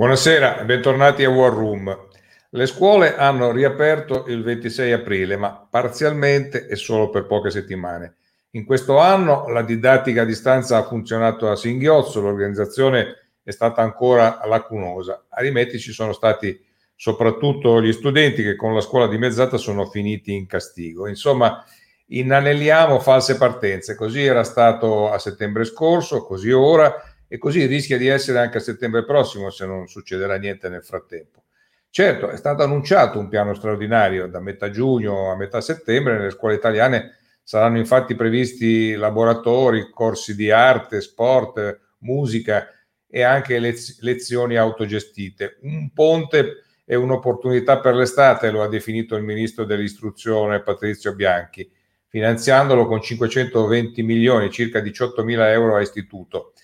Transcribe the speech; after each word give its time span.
Buonasera, 0.00 0.64
bentornati 0.64 1.24
a 1.24 1.28
War 1.28 1.52
Room. 1.52 2.06
Le 2.48 2.64
scuole 2.64 3.16
hanno 3.16 3.52
riaperto 3.52 4.24
il 4.28 4.42
26 4.42 4.92
aprile, 4.92 5.36
ma 5.36 5.68
parzialmente 5.68 6.66
e 6.66 6.74
solo 6.74 7.10
per 7.10 7.26
poche 7.26 7.50
settimane. 7.50 8.14
In 8.52 8.64
questo 8.64 8.96
anno 8.96 9.46
la 9.48 9.60
didattica 9.60 10.22
a 10.22 10.24
distanza 10.24 10.78
ha 10.78 10.84
funzionato 10.84 11.50
a 11.50 11.54
singhiozzo, 11.54 12.22
l'organizzazione 12.22 13.14
è 13.42 13.50
stata 13.50 13.82
ancora 13.82 14.40
lacunosa. 14.46 15.26
A 15.28 15.42
rimetti 15.42 15.78
ci 15.78 15.92
sono 15.92 16.14
stati 16.14 16.58
soprattutto 16.96 17.82
gli 17.82 17.92
studenti 17.92 18.42
che 18.42 18.56
con 18.56 18.72
la 18.72 18.80
scuola 18.80 19.06
dimezzata 19.06 19.58
sono 19.58 19.84
finiti 19.84 20.32
in 20.32 20.46
castigo. 20.46 21.08
Insomma, 21.08 21.62
inanelliamo 22.06 23.00
false 23.00 23.36
partenze. 23.36 23.96
Così 23.96 24.24
era 24.24 24.44
stato 24.44 25.10
a 25.12 25.18
settembre 25.18 25.64
scorso, 25.64 26.24
così 26.24 26.50
ora 26.50 27.09
e 27.32 27.38
così 27.38 27.64
rischia 27.66 27.96
di 27.96 28.08
essere 28.08 28.40
anche 28.40 28.56
a 28.56 28.60
settembre 28.60 29.04
prossimo 29.04 29.50
se 29.50 29.64
non 29.64 29.86
succederà 29.86 30.36
niente 30.36 30.68
nel 30.68 30.82
frattempo. 30.82 31.44
Certo, 31.88 32.28
è 32.28 32.36
stato 32.36 32.64
annunciato 32.64 33.20
un 33.20 33.28
piano 33.28 33.54
straordinario 33.54 34.26
da 34.26 34.40
metà 34.40 34.68
giugno 34.70 35.30
a 35.30 35.36
metà 35.36 35.60
settembre, 35.60 36.16
nelle 36.16 36.30
scuole 36.30 36.56
italiane 36.56 37.18
saranno 37.44 37.78
infatti 37.78 38.16
previsti 38.16 38.94
laboratori, 38.94 39.90
corsi 39.90 40.34
di 40.34 40.50
arte, 40.50 41.00
sport, 41.00 41.80
musica 41.98 42.66
e 43.08 43.22
anche 43.22 43.60
lez- 43.60 44.00
lezioni 44.00 44.56
autogestite. 44.56 45.58
Un 45.62 45.92
ponte 45.92 46.64
e 46.84 46.96
un'opportunità 46.96 47.78
per 47.78 47.94
l'estate, 47.94 48.50
lo 48.50 48.62
ha 48.64 48.68
definito 48.68 49.14
il 49.14 49.22
ministro 49.22 49.64
dell'istruzione 49.64 50.62
Patrizio 50.62 51.14
Bianchi, 51.14 51.70
finanziandolo 52.08 52.86
con 52.86 53.00
520 53.00 54.02
milioni, 54.02 54.50
circa 54.50 54.80
18 54.80 55.22
mila 55.22 55.48
euro 55.52 55.76
a 55.76 55.80
istituto. 55.80 56.54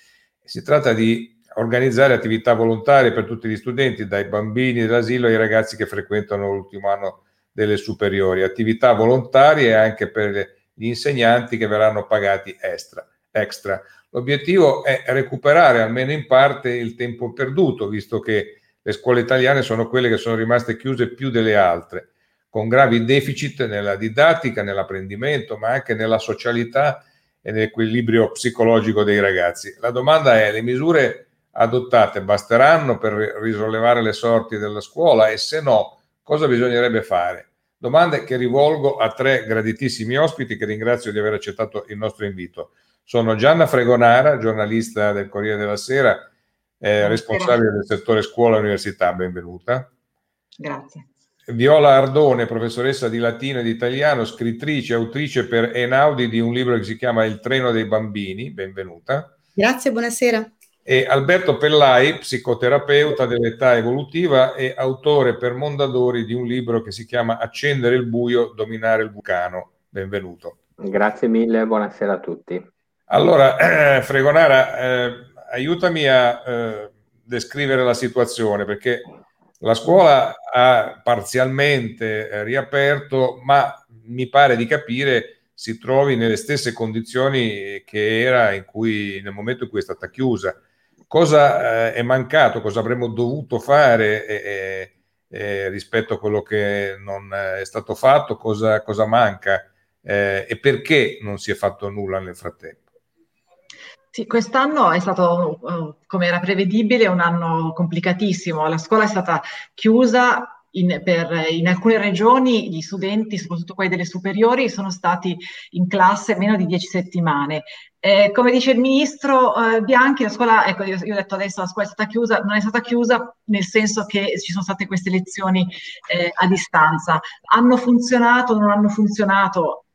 Si 0.47 0.63
tratta 0.63 0.93
di 0.93 1.43
organizzare 1.57 2.15
attività 2.15 2.55
volontarie 2.55 3.13
per 3.13 3.25
tutti 3.25 3.49
gli 3.49 3.57
studenti, 3.57 4.07
dai 4.07 4.27
bambini 4.27 4.83
dell'asilo 4.83 5.27
ai 5.27 5.37
ragazzi 5.37 5.77
che 5.77 5.87
frequentano 5.87 6.53
l'ultimo 6.53 6.89
anno 6.89 7.25
delle 7.51 7.77
superiori, 7.77 8.45
attività 8.45 8.93
volontarie 8.93 9.75
anche 9.75 10.09
per 10.09 10.55
gli 10.73 10.87
insegnanti 10.87 11.57
che 11.57 11.67
verranno 11.67 12.07
pagati 12.07 12.57
extra. 12.61 13.05
extra. 13.33 13.83
L'obiettivo 14.11 14.85
è 14.85 15.03
recuperare 15.07 15.83
almeno 15.83 16.13
in 16.13 16.29
parte 16.29 16.71
il 16.71 16.95
tempo 16.95 17.33
perduto, 17.33 17.89
visto 17.89 18.21
che 18.21 18.61
le 18.81 18.93
scuole 18.93 19.23
italiane 19.23 19.63
sono 19.63 19.89
quelle 19.89 20.09
che 20.09 20.17
sono 20.17 20.37
rimaste 20.37 20.77
chiuse 20.77 21.13
più 21.13 21.31
delle 21.31 21.57
altre, 21.57 22.11
con 22.49 22.69
gravi 22.69 23.05
deficit 23.05 23.67
nella 23.67 23.97
didattica, 23.97 24.63
nell'apprendimento, 24.63 25.57
ma 25.57 25.71
anche 25.71 25.95
nella 25.95 26.19
socialità 26.19 27.03
e 27.47 27.53
nell'equilibrio 27.53 28.33
psicologico 28.33 29.05
dei 29.05 29.21
ragazzi. 29.21 29.77
La 29.79 29.93
domanda 29.93 30.37
è, 30.37 30.51
le 30.51 30.63
misure 30.63 31.29
adottate 31.53 32.21
basteranno 32.21 32.99
per 32.99 33.13
risollevare 33.41 34.03
le 34.03 34.13
sorti 34.13 34.59
della 34.59 34.81
scuola 34.81 35.29
e 35.29 35.37
se 35.37 35.61
no, 35.61 36.01
cosa 36.25 36.49
bisognerebbe 36.49 37.05
fare? 37.05 37.51
Domande 37.77 38.25
che 38.25 38.35
rivolgo 38.35 38.97
a 38.97 39.13
tre 39.13 39.45
graditissimi 39.47 40.17
ospiti 40.17 40.57
che 40.57 40.65
ringrazio 40.65 41.13
di 41.13 41.21
aver 41.21 41.35
accettato 41.35 41.85
il 41.87 41.97
nostro 41.97 42.25
invito. 42.25 42.73
Sono 43.05 43.37
Gianna 43.37 43.69
Fregonara, 43.69 44.39
giornalista 44.39 45.13
del 45.13 45.29
Corriere 45.29 45.57
della 45.57 45.77
Sera, 45.77 46.29
eh, 46.79 47.07
responsabile 47.07 47.71
del 47.71 47.85
settore 47.87 48.23
scuola 48.23 48.57
e 48.57 48.59
università, 48.59 49.13
benvenuta. 49.13 49.89
Grazie. 50.57 51.11
Viola 51.49 51.91
Ardone, 51.91 52.45
professoressa 52.45 53.09
di 53.09 53.19
latino 53.19 53.61
e 53.61 53.63
di 53.63 53.71
italiano, 53.71 54.25
scrittrice 54.25 54.95
e 54.95 54.97
autrice 54.97 55.47
per 55.47 55.77
Enaudi 55.77 56.29
di 56.29 56.41
un 56.41 56.53
libro 56.53 56.77
che 56.77 56.83
si 56.83 56.97
chiama 56.97 57.25
Il 57.25 57.39
treno 57.39 57.71
dei 57.71 57.85
bambini, 57.85 58.51
benvenuta. 58.51 59.33
Grazie, 59.55 59.93
buonasera. 59.93 60.51
E 60.83 61.07
Alberto 61.09 61.57
Pellai, 61.57 62.19
psicoterapeuta 62.19 63.27
dell'età 63.27 63.77
evolutiva 63.77 64.55
e 64.55 64.75
autore 64.77 65.37
per 65.37 65.55
Mondadori 65.55 66.25
di 66.25 66.35
un 66.35 66.47
libro 66.47 66.83
che 66.83 66.91
si 66.91 67.07
chiama 67.07 67.39
Accendere 67.39 67.95
il 67.95 68.07
buio, 68.07 68.53
dominare 68.53 69.05
il 69.05 69.13
vulcano. 69.13 69.71
Benvenuto. 69.89 70.59
Grazie 70.75 71.29
mille, 71.29 71.65
buonasera 71.65 72.15
a 72.15 72.19
tutti. 72.19 72.61
Allora, 73.05 73.99
eh, 73.99 74.03
Fregonara, 74.03 74.79
eh, 74.79 75.13
aiutami 75.53 76.09
a 76.09 76.43
eh, 76.45 76.91
descrivere 77.23 77.85
la 77.85 77.95
situazione 77.95 78.65
perché 78.65 79.01
la 79.61 79.75
scuola 79.75 80.35
ha 80.53 81.01
parzialmente 81.03 82.29
eh, 82.29 82.45
riaperto, 82.45 83.41
ma 83.43 83.75
mi 84.05 84.29
pare 84.29 84.57
di 84.57 84.67
capire 84.67 85.37
si 85.55 85.79
trovi 85.79 86.17
nelle 86.17 86.37
stesse 86.37 86.73
condizioni 86.73 87.83
che 87.85 88.21
era 88.21 88.63
cui, 88.65 89.21
nel 89.23 89.33
momento 89.33 89.65
in 89.65 89.71
cui 89.71 89.79
è 89.79 89.83
stata 89.83 90.11
chiusa. 90.11 90.61
Cosa 91.07 91.89
eh, 91.89 91.95
è 91.95 92.03
mancato? 92.03 92.61
Cosa 92.61 92.81
avremmo 92.81 93.09
dovuto 93.09 93.59
fare 93.59 94.27
eh, 94.27 94.93
eh, 95.29 95.69
rispetto 95.71 96.15
a 96.15 96.19
quello 96.19 96.43
che 96.43 96.97
non 96.99 97.33
è 97.33 97.65
stato 97.65 97.95
fatto? 97.95 98.37
Cosa, 98.37 98.83
cosa 98.83 99.07
manca? 99.07 99.73
Eh, 100.03 100.47
e 100.49 100.59
perché 100.59 101.19
non 101.23 101.39
si 101.39 101.51
è 101.51 101.55
fatto 101.55 101.89
nulla 101.89 102.21
nel 102.21 102.37
frattempo? 102.37 102.86
Sì, 104.17 104.27
quest'anno 104.27 104.93
è 104.93 104.99
stato, 104.99 105.59
uh, 105.61 105.95
come 106.07 106.27
era 106.27 106.41
prevedibile, 106.41 107.07
un 107.07 107.21
anno 107.21 107.75
complicatissimo. 107.75 108.67
La 108.67 108.79
scuola 108.79 109.05
è 109.05 109.09
stata 109.09 109.43
chiusa 109.75 110.65
in, 110.71 111.03
per, 111.05 111.49
in, 111.51 111.69
alcune 111.69 111.99
regioni 111.99 112.71
gli 112.71 112.81
studenti, 112.81 113.37
soprattutto 113.37 113.75
quelli 113.75 113.91
delle 113.91 114.07
superiori, 114.07 114.71
sono 114.71 114.91
stati 114.91 115.37
in 115.73 115.87
classe 115.87 116.35
meno 116.35 116.57
di 116.57 116.65
dieci 116.65 116.87
settimane. 116.87 117.65
Eh, 117.99 118.31
come 118.33 118.53
dice 118.53 118.71
il 118.71 118.79
ministro 118.79 119.55
eh, 119.55 119.83
Bianchi, 119.83 120.23
la 120.23 120.31
scuola, 120.31 120.65
ecco, 120.65 120.85
io, 120.85 120.97
io, 120.97 121.13
ho 121.13 121.17
detto 121.17 121.35
adesso 121.35 121.61
la 121.61 121.67
scuola 121.67 121.87
è 121.87 121.93
stata 121.93 122.09
chiusa, 122.09 122.39
non 122.39 122.57
è 122.57 122.61
stata 122.61 122.81
chiusa 122.81 123.37
nel 123.49 123.65
senso 123.65 124.07
che 124.07 124.33
ci 124.41 124.51
sono 124.51 124.65
state 124.65 124.87
queste 124.87 125.11
lezioni 125.11 125.69
eh, 126.11 126.31
a 126.33 126.47
distanza. 126.47 127.21
Hanno 127.53 127.77
funzionato, 127.77 128.59
non 128.59 128.71
hanno 128.71 128.89
funzionato? 128.89 129.86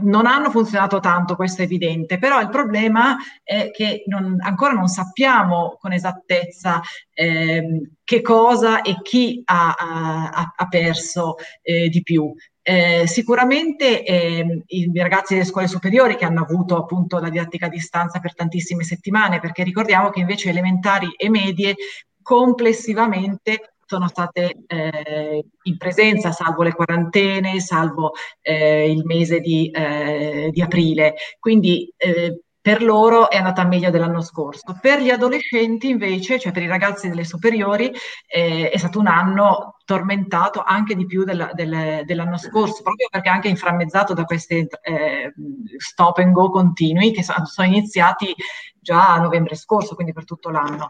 Non 0.00 0.26
hanno 0.26 0.50
funzionato 0.50 1.00
tanto, 1.00 1.36
questo 1.36 1.62
è 1.62 1.64
evidente, 1.64 2.18
però 2.18 2.40
il 2.40 2.48
problema 2.48 3.16
è 3.42 3.70
che 3.70 4.04
non, 4.06 4.36
ancora 4.40 4.72
non 4.72 4.88
sappiamo 4.88 5.76
con 5.80 5.92
esattezza 5.92 6.80
eh, 7.12 7.90
che 8.04 8.22
cosa 8.22 8.82
e 8.82 9.00
chi 9.02 9.42
ha, 9.44 9.74
ha, 9.78 10.52
ha 10.56 10.68
perso 10.68 11.36
eh, 11.62 11.88
di 11.88 12.02
più. 12.02 12.32
Eh, 12.62 13.06
sicuramente 13.06 14.04
eh, 14.04 14.62
i 14.66 14.90
ragazzi 14.94 15.32
delle 15.32 15.46
scuole 15.46 15.66
superiori 15.66 16.16
che 16.16 16.26
hanno 16.26 16.42
avuto 16.42 16.76
appunto 16.76 17.18
la 17.18 17.30
didattica 17.30 17.64
a 17.64 17.70
distanza 17.70 18.18
per 18.18 18.34
tantissime 18.34 18.84
settimane, 18.84 19.40
perché 19.40 19.62
ricordiamo 19.62 20.10
che 20.10 20.20
invece 20.20 20.50
elementari 20.50 21.10
e 21.16 21.30
medie 21.30 21.74
complessivamente 22.20 23.74
sono 23.88 24.06
state 24.06 24.64
eh, 24.66 25.44
in 25.62 25.76
presenza, 25.78 26.30
salvo 26.30 26.62
le 26.62 26.74
quarantene, 26.74 27.58
salvo 27.58 28.12
eh, 28.42 28.90
il 28.90 29.02
mese 29.06 29.40
di, 29.40 29.70
eh, 29.70 30.50
di 30.52 30.60
aprile. 30.60 31.14
Quindi 31.38 31.90
eh, 31.96 32.42
per 32.60 32.82
loro 32.82 33.30
è 33.30 33.38
andata 33.38 33.64
meglio 33.64 33.88
dell'anno 33.88 34.20
scorso. 34.20 34.76
Per 34.78 35.00
gli 35.00 35.08
adolescenti 35.08 35.88
invece, 35.88 36.38
cioè 36.38 36.52
per 36.52 36.64
i 36.64 36.66
ragazzi 36.66 37.08
delle 37.08 37.24
superiori, 37.24 37.90
eh, 38.26 38.68
è 38.68 38.76
stato 38.76 38.98
un 38.98 39.06
anno 39.06 39.76
tormentato 39.86 40.62
anche 40.62 40.94
di 40.94 41.06
più 41.06 41.24
del, 41.24 41.50
del, 41.54 42.02
dell'anno 42.04 42.36
scorso, 42.36 42.82
proprio 42.82 43.08
perché 43.10 43.30
anche 43.30 43.48
inframmezzato 43.48 44.12
da 44.12 44.24
questi 44.24 44.66
eh, 44.82 45.32
stop 45.78 46.18
and 46.18 46.32
go 46.32 46.50
continui 46.50 47.10
che 47.10 47.22
sono, 47.22 47.46
sono 47.46 47.68
iniziati 47.68 48.34
già 48.78 49.14
a 49.14 49.20
novembre 49.20 49.54
scorso, 49.54 49.94
quindi 49.94 50.12
per 50.12 50.26
tutto 50.26 50.50
l'anno. 50.50 50.88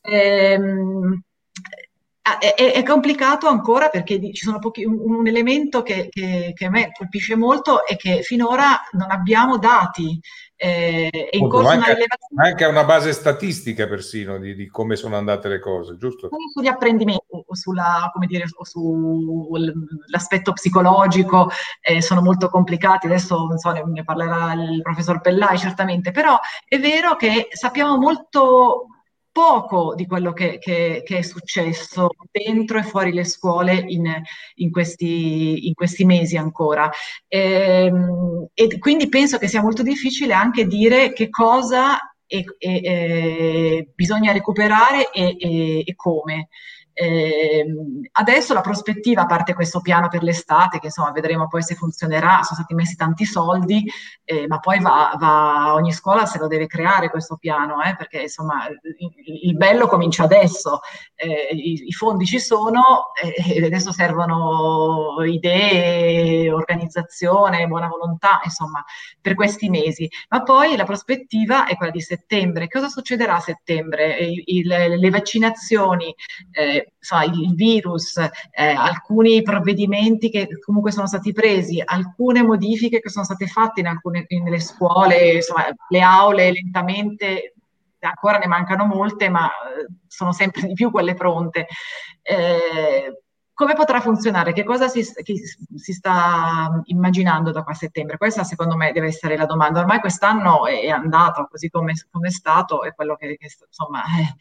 Ehm, 0.00 1.24
è, 2.36 2.54
è, 2.54 2.82
complicato 2.82 3.46
ancora 3.46 3.88
perché 3.88 4.20
ci 4.34 4.44
sono 4.44 4.58
pochi, 4.58 4.84
un, 4.84 4.98
un 4.98 5.26
elemento 5.26 5.82
che, 5.82 6.08
che, 6.10 6.52
che, 6.54 6.64
a 6.66 6.70
me 6.70 6.92
colpisce 6.92 7.34
molto 7.34 7.86
è 7.86 7.96
che 7.96 8.20
finora 8.22 8.78
non 8.92 9.10
abbiamo 9.10 9.56
dati. 9.56 10.20
Eh, 10.60 11.08
è 11.08 11.36
in 11.36 11.48
corso 11.48 11.68
manca, 11.68 11.84
una 11.84 11.94
rilevazione. 11.94 12.48
Anche 12.48 12.64
una 12.66 12.84
base 12.84 13.12
statistica 13.12 13.88
persino 13.88 14.38
di, 14.38 14.54
di, 14.54 14.66
come 14.66 14.96
sono 14.96 15.16
andate 15.16 15.48
le 15.48 15.60
cose, 15.60 15.96
giusto? 15.96 16.28
Sugli 16.52 16.66
apprendimenti, 16.66 17.24
sulla, 17.52 18.10
come 18.12 18.26
dire, 18.26 18.44
sull'aspetto 18.62 20.52
psicologico 20.52 21.48
eh, 21.80 22.02
sono 22.02 22.20
molto 22.20 22.48
complicati. 22.50 23.06
Adesso 23.06 23.36
non 23.46 23.56
so, 23.56 23.70
ne 23.70 24.04
parlerà 24.04 24.52
il 24.54 24.82
professor 24.82 25.20
Pellai 25.20 25.56
certamente, 25.56 26.10
però 26.10 26.38
è 26.66 26.78
vero 26.78 27.16
che 27.16 27.46
sappiamo 27.52 27.96
molto 27.96 28.88
poco 29.38 29.94
di 29.94 30.04
quello 30.04 30.32
che, 30.32 30.58
che, 30.58 31.04
che, 31.06 31.18
è 31.18 31.22
successo 31.22 32.08
dentro 32.32 32.76
e 32.76 32.82
fuori 32.82 33.12
le 33.12 33.22
scuole 33.22 33.84
in, 33.86 34.12
in, 34.56 34.72
questi, 34.72 35.68
in 35.68 35.74
questi, 35.74 36.04
mesi 36.04 36.36
ancora. 36.36 36.90
E, 37.28 37.84
ehm, 37.84 38.48
e, 38.52 38.78
quindi 38.80 39.08
penso 39.08 39.38
che 39.38 39.46
sia 39.46 39.62
molto 39.62 39.84
difficile 39.84 40.32
anche 40.32 40.66
dire 40.66 41.12
che 41.12 41.28
cosa 41.28 41.98
e, 42.26 42.44
e, 42.58 43.88
bisogna 43.94 44.32
recuperare 44.32 45.12
e, 45.12 45.84
come. 45.94 46.48
Eh, 47.00 47.64
adesso 48.10 48.54
la 48.54 48.60
prospettiva, 48.60 49.22
a 49.22 49.26
parte 49.26 49.54
questo 49.54 49.80
piano 49.80 50.08
per 50.08 50.24
l'estate, 50.24 50.80
che 50.80 50.86
insomma 50.86 51.12
vedremo 51.12 51.46
poi 51.46 51.62
se 51.62 51.76
funzionerà, 51.76 52.42
sono 52.42 52.58
stati 52.58 52.74
messi 52.74 52.96
tanti 52.96 53.24
soldi, 53.24 53.88
eh, 54.24 54.48
ma 54.48 54.58
poi 54.58 54.80
va, 54.80 55.14
va, 55.16 55.74
ogni 55.74 55.92
scuola 55.92 56.26
se 56.26 56.38
lo 56.38 56.48
deve 56.48 56.66
creare 56.66 57.08
questo 57.08 57.36
piano, 57.36 57.80
eh, 57.84 57.94
perché 57.94 58.22
insomma 58.22 58.66
il, 58.66 58.80
il, 59.44 59.56
bello 59.56 59.86
comincia 59.86 60.24
adesso, 60.24 60.80
eh, 61.14 61.54
i, 61.54 61.86
i, 61.86 61.92
fondi 61.92 62.26
ci 62.26 62.40
sono 62.40 63.12
eh, 63.22 63.54
ed 63.54 63.62
adesso 63.62 63.92
servono 63.92 65.22
idee, 65.24 66.50
organizzazione, 66.50 67.68
buona 67.68 67.86
volontà, 67.86 68.40
insomma, 68.42 68.84
per 69.20 69.36
questi 69.36 69.68
mesi. 69.68 70.10
Ma 70.30 70.42
poi 70.42 70.74
la 70.74 70.84
prospettiva 70.84 71.66
è 71.66 71.76
quella 71.76 71.92
di 71.92 72.00
settembre. 72.00 72.66
Cosa 72.66 72.88
succederà 72.88 73.36
a 73.36 73.40
settembre? 73.40 74.16
Il, 74.16 74.42
il, 74.46 74.66
le 74.66 75.10
vaccinazioni, 75.10 76.12
insomma, 76.96 77.24
il 77.24 77.54
virus, 77.54 78.16
eh, 78.16 78.30
alcuni 78.70 79.42
provvedimenti 79.42 80.30
che 80.30 80.48
comunque 80.64 80.92
sono 80.92 81.06
stati 81.06 81.32
presi, 81.32 81.82
alcune 81.84 82.42
modifiche 82.42 83.00
che 83.00 83.10
sono 83.10 83.24
state 83.24 83.46
fatte 83.46 83.80
in 83.80 83.86
alcune 83.86 84.26
nelle 84.28 84.60
scuole, 84.60 85.34
insomma, 85.34 85.66
le 85.88 86.00
aule 86.00 86.52
lentamente 86.52 87.54
ancora 88.00 88.38
ne 88.38 88.46
mancano 88.46 88.86
molte, 88.86 89.28
ma 89.28 89.46
eh, 89.48 89.86
sono 90.06 90.32
sempre 90.32 90.62
di 90.62 90.74
più 90.74 90.90
quelle 90.90 91.14
pronte. 91.14 91.66
Eh, 92.22 93.22
come 93.58 93.74
potrà 93.74 94.00
funzionare? 94.00 94.52
Che 94.52 94.62
cosa 94.62 94.86
si, 94.86 95.02
si, 95.02 95.92
sta 95.92 96.80
immaginando 96.84 97.50
da 97.50 97.64
qua 97.64 97.72
a 97.72 97.74
settembre? 97.74 98.16
Questa 98.16 98.44
secondo 98.44 98.76
me 98.76 98.92
deve 98.92 99.08
essere 99.08 99.36
la 99.36 99.46
domanda. 99.46 99.80
Ormai 99.80 99.98
quest'anno 99.98 100.64
è 100.66 100.86
andato 100.86 101.48
così 101.50 101.68
come, 101.68 101.94
come 102.08 102.28
è 102.28 102.30
stato, 102.30 102.84
è 102.84 102.94
quello 102.94 103.16
che, 103.16 103.36
che 103.36 103.50
insomma... 103.66 104.02
Eh. 104.04 104.36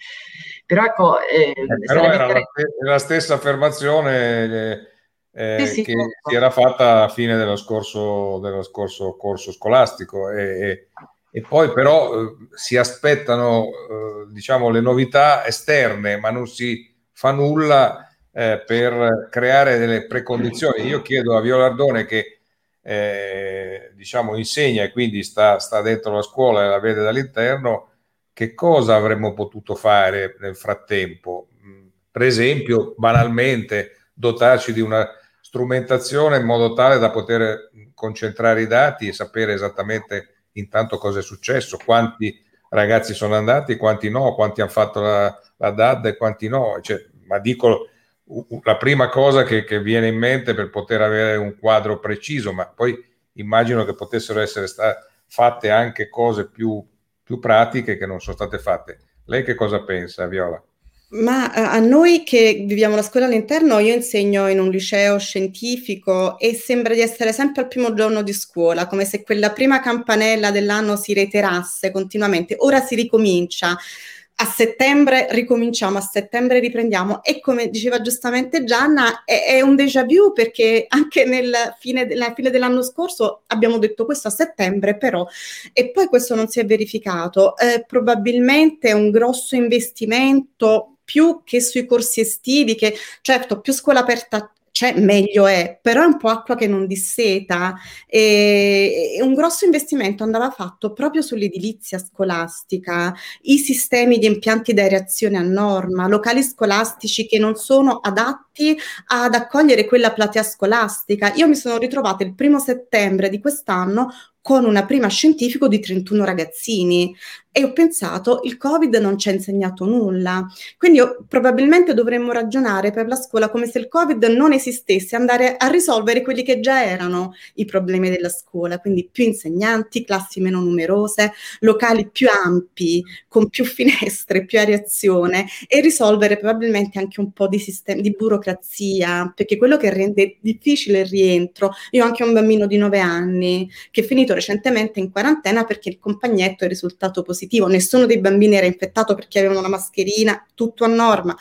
Però 0.67 0.83
ecco... 0.83 1.19
Eh, 1.21 1.49
eh, 1.49 1.65
però 1.83 2.03
era 2.03 2.27
mettere... 2.27 2.75
la, 2.83 2.91
la, 2.91 2.99
stessa 2.99 3.33
affermazione 3.33 4.87
eh, 5.31 5.65
sì, 5.65 5.65
sì, 5.65 5.83
che 5.83 5.93
certo. 5.93 6.29
si 6.29 6.35
era 6.35 6.51
fatta 6.51 7.05
a 7.05 7.09
fine 7.09 7.37
dello 7.37 7.55
scorso, 7.55 8.37
dello 8.37 8.61
scorso 8.61 9.15
corso 9.17 9.51
scolastico 9.51 10.29
e, 10.29 10.43
e, 10.43 10.87
e 11.31 11.41
poi 11.41 11.73
però 11.73 12.13
eh, 12.13 12.35
si 12.53 12.77
aspettano 12.77 13.65
eh, 13.65 14.31
diciamo 14.31 14.69
le 14.69 14.81
novità 14.81 15.43
esterne 15.43 16.19
ma 16.19 16.29
non 16.29 16.45
si 16.45 16.95
fa 17.11 17.31
nulla 17.31 18.06
eh, 18.37 18.61
per 18.63 19.29
creare 19.31 19.79
delle 19.79 20.05
precondizioni. 20.05 20.85
Io 20.85 21.01
chiedo 21.01 21.35
a 21.35 21.41
Viola 21.41 21.65
Ardone 21.65 22.05
che 22.05 22.41
eh, 22.83 23.91
diciamo 23.95 24.37
insegna 24.37 24.83
e 24.83 24.91
quindi 24.91 25.23
sta, 25.23 25.57
sta, 25.57 25.81
dentro 25.81 26.13
la 26.13 26.21
scuola 26.21 26.63
e 26.63 26.67
la 26.67 26.79
vede 26.79 27.01
dall'interno, 27.01 27.89
che 28.33 28.53
cosa 28.53 28.93
avremmo 28.93 29.33
potuto 29.33 29.73
fare 29.73 30.35
nel 30.39 30.55
frattempo? 30.55 31.47
Per 32.11 32.21
esempio, 32.21 32.93
banalmente, 32.95 34.09
dotarci 34.13 34.71
di 34.71 34.81
una 34.81 35.09
strumentazione 35.41 36.37
in 36.37 36.45
modo 36.45 36.73
tale 36.73 36.99
da 36.99 37.09
poter 37.09 37.71
concentrare 37.95 38.61
i 38.61 38.67
dati 38.67 39.07
e 39.07 39.13
sapere 39.13 39.53
esattamente 39.53 40.43
intanto 40.51 40.99
cosa 40.99 41.19
è 41.19 41.23
successo, 41.23 41.79
quanti 41.83 42.39
ragazzi 42.69 43.15
sono 43.15 43.33
andati, 43.33 43.77
quanti 43.77 44.11
no, 44.11 44.35
quanti 44.35 44.61
hanno 44.61 44.69
fatto 44.69 45.01
la, 45.01 45.35
la 45.57 45.71
DAD 45.71 46.05
e 46.05 46.17
quanti 46.17 46.47
no. 46.47 46.77
Cioè, 46.81 47.03
ma 47.25 47.39
dico 47.39 47.87
la 48.63 48.77
prima 48.77 49.09
cosa 49.09 49.43
che, 49.43 49.63
che, 49.63 49.81
viene 49.81 50.07
in 50.07 50.17
mente 50.17 50.53
per 50.53 50.69
poter 50.69 51.01
avere 51.01 51.37
un 51.37 51.57
quadro 51.57 51.99
preciso, 51.99 52.51
ma 52.51 52.67
poi 52.67 52.97
immagino 53.33 53.85
che 53.85 53.95
potessero 53.95 54.39
essere 54.39 54.67
sta- 54.67 54.97
fatte 55.27 55.69
anche 55.69 56.09
cose 56.09 56.49
più, 56.49 56.83
più 57.23 57.39
pratiche 57.39 57.97
che 57.97 58.05
non 58.05 58.19
sono 58.19 58.35
state 58.35 58.59
fatte. 58.59 58.99
Lei 59.25 59.43
che 59.43 59.55
cosa 59.55 59.83
pensa, 59.83 60.27
Viola? 60.27 60.61
Ma 61.09 61.45
uh, 61.45 61.51
a 61.53 61.79
noi 61.79 62.23
che 62.23 62.65
viviamo 62.67 62.95
la 62.95 63.01
scuola 63.01 63.27
all'interno, 63.27 63.79
io 63.79 63.93
insegno 63.93 64.49
in 64.49 64.59
un 64.59 64.69
liceo 64.69 65.17
scientifico 65.19 66.37
e 66.37 66.53
sembra 66.53 66.93
di 66.93 66.99
essere 66.99 67.31
sempre 67.31 67.61
al 67.61 67.69
primo 67.69 67.93
giorno 67.93 68.23
di 68.23 68.33
scuola, 68.33 68.87
come 68.87 69.05
se 69.05 69.23
quella 69.23 69.53
prima 69.53 69.79
campanella 69.79 70.51
dell'anno 70.51 70.97
si 70.97 71.13
reiterasse 71.13 71.91
continuamente. 71.91 72.55
Ora 72.59 72.81
si 72.81 72.95
ricomincia 72.95 73.77
a 74.39 74.45
settembre 74.45 75.27
ricominciamo, 75.31 75.97
a 75.97 76.01
settembre 76.01 76.59
riprendiamo 76.59 77.23
e 77.23 77.39
come 77.39 77.69
diceva 77.69 78.01
giustamente 78.01 78.63
Gianna 78.63 79.23
è, 79.23 79.45
è 79.47 79.61
un 79.61 79.75
déjà 79.75 80.03
vu 80.03 80.31
perché 80.31 80.85
anche 80.87 81.25
nel 81.25 81.51
fine, 81.79 82.05
nella 82.05 82.33
fine 82.35 82.51
dell'anno 82.51 82.83
scorso 82.83 83.41
abbiamo 83.47 83.79
detto 83.79 84.05
questo 84.05 84.27
a 84.27 84.31
settembre 84.31 84.95
però 84.95 85.25
e 85.73 85.89
poi 85.89 86.05
questo 86.05 86.35
non 86.35 86.47
si 86.49 86.59
è 86.59 86.65
verificato. 86.65 87.57
Eh, 87.57 87.83
probabilmente 87.87 88.93
un 88.93 89.09
grosso 89.09 89.55
investimento 89.55 90.97
più 91.03 91.41
che 91.43 91.59
sui 91.59 91.85
corsi 91.85 92.19
estivi, 92.19 92.75
che 92.75 92.95
certo 93.21 93.59
più 93.59 93.73
scuola 93.73 94.01
aperta 94.01 94.51
c'è, 94.77 94.93
meglio 94.99 95.47
è, 95.47 95.79
però 95.81 96.03
è 96.03 96.05
un 96.05 96.17
po' 96.17 96.27
acqua 96.27 96.53
che 96.53 96.67
non 96.67 96.85
disseta 96.85 97.73
e, 98.05 99.15
e 99.17 99.23
un 99.23 99.33
grosso 99.33 99.65
investimento 99.65 100.21
andava 100.21 100.51
fatto 100.51 100.93
proprio 100.93 101.23
sull'edilizia 101.23 101.97
scolastica, 101.97 103.11
i 103.41 103.57
sistemi 103.57 104.19
di 104.19 104.27
impianti 104.27 104.73
di 104.73 104.79
areazione 104.79 105.39
a 105.39 105.41
norma, 105.41 106.07
locali 106.07 106.43
scolastici 106.43 107.25
che 107.25 107.39
non 107.39 107.55
sono 107.55 107.97
adatti 107.97 108.77
ad 109.07 109.33
accogliere 109.33 109.85
quella 109.85 110.13
platea 110.13 110.43
scolastica. 110.43 111.33
Io 111.33 111.47
mi 111.47 111.55
sono 111.55 111.79
ritrovata 111.79 112.23
il 112.23 112.35
primo 112.35 112.59
settembre 112.59 113.29
di 113.29 113.39
quest'anno 113.39 114.09
con 114.47 114.63
una 114.63 114.85
prima 114.85 115.09
scientifico 115.09 115.67
di 115.67 115.81
31 115.81 116.23
ragazzini 116.23 117.13
e 117.57 117.63
ho 117.63 117.73
pensato 117.73 118.41
il 118.43 118.55
Covid 118.55 118.95
non 118.97 119.17
ci 119.17 119.29
ha 119.29 119.31
insegnato 119.31 119.83
nulla. 119.83 120.45
Quindi 120.77 120.99
io, 120.99 121.25
probabilmente 121.27 121.95
dovremmo 121.95 122.31
ragionare 122.31 122.91
per 122.91 123.07
la 123.07 123.15
scuola 123.15 123.49
come 123.49 123.65
se 123.65 123.79
il 123.79 123.87
Covid 123.87 124.23
non 124.25 124.53
esistesse, 124.53 125.15
andare 125.15 125.57
a 125.57 125.67
risolvere 125.67 126.21
quelli 126.21 126.43
che 126.43 126.59
già 126.59 126.85
erano 126.85 127.33
i 127.55 127.65
problemi 127.65 128.11
della 128.11 128.29
scuola, 128.29 128.79
quindi 128.79 129.09
più 129.11 129.23
insegnanti, 129.23 130.05
classi 130.05 130.39
meno 130.39 130.61
numerose, 130.61 131.33
locali 131.61 132.07
più 132.09 132.27
ampi, 132.29 133.03
con 133.27 133.49
più 133.49 133.65
finestre, 133.65 134.45
più 134.45 134.59
areazione 134.59 135.47
e 135.67 135.81
risolvere 135.81 136.37
probabilmente 136.37 136.99
anche 136.99 137.19
un 137.19 137.31
po' 137.31 137.47
di, 137.47 137.57
sistema, 137.57 137.99
di 138.01 138.15
burocrazia, 138.15 139.33
perché 139.35 139.57
quello 139.57 139.77
che 139.77 139.89
rende 139.89 140.37
difficile 140.41 140.99
il 140.99 141.07
rientro. 141.07 141.71
Io 141.89 142.03
ho 142.03 142.07
anche 142.07 142.23
un 142.23 142.33
bambino 142.33 142.67
di 142.67 142.77
9 142.77 142.99
anni 142.99 143.67
che 143.89 144.01
è 144.01 144.03
finito 144.05 144.35
recentemente 144.37 144.99
in 144.99 145.11
quarantena 145.11 145.65
perché 145.65 145.89
il 145.89 145.99
compagnetto 145.99 146.63
è 146.63 146.67
risultato 146.67 147.21
positivo. 147.21 147.67
Nessuno 147.67 148.05
dei 148.05 148.19
bambini 148.19 148.55
era 148.55 148.65
infettato 148.65 149.13
perché 149.13 149.39
avevano 149.39 149.61
la 149.61 149.69
mascherina, 149.69 150.45
tutto 150.53 150.85
a 150.85 150.87
norma. 150.87 151.35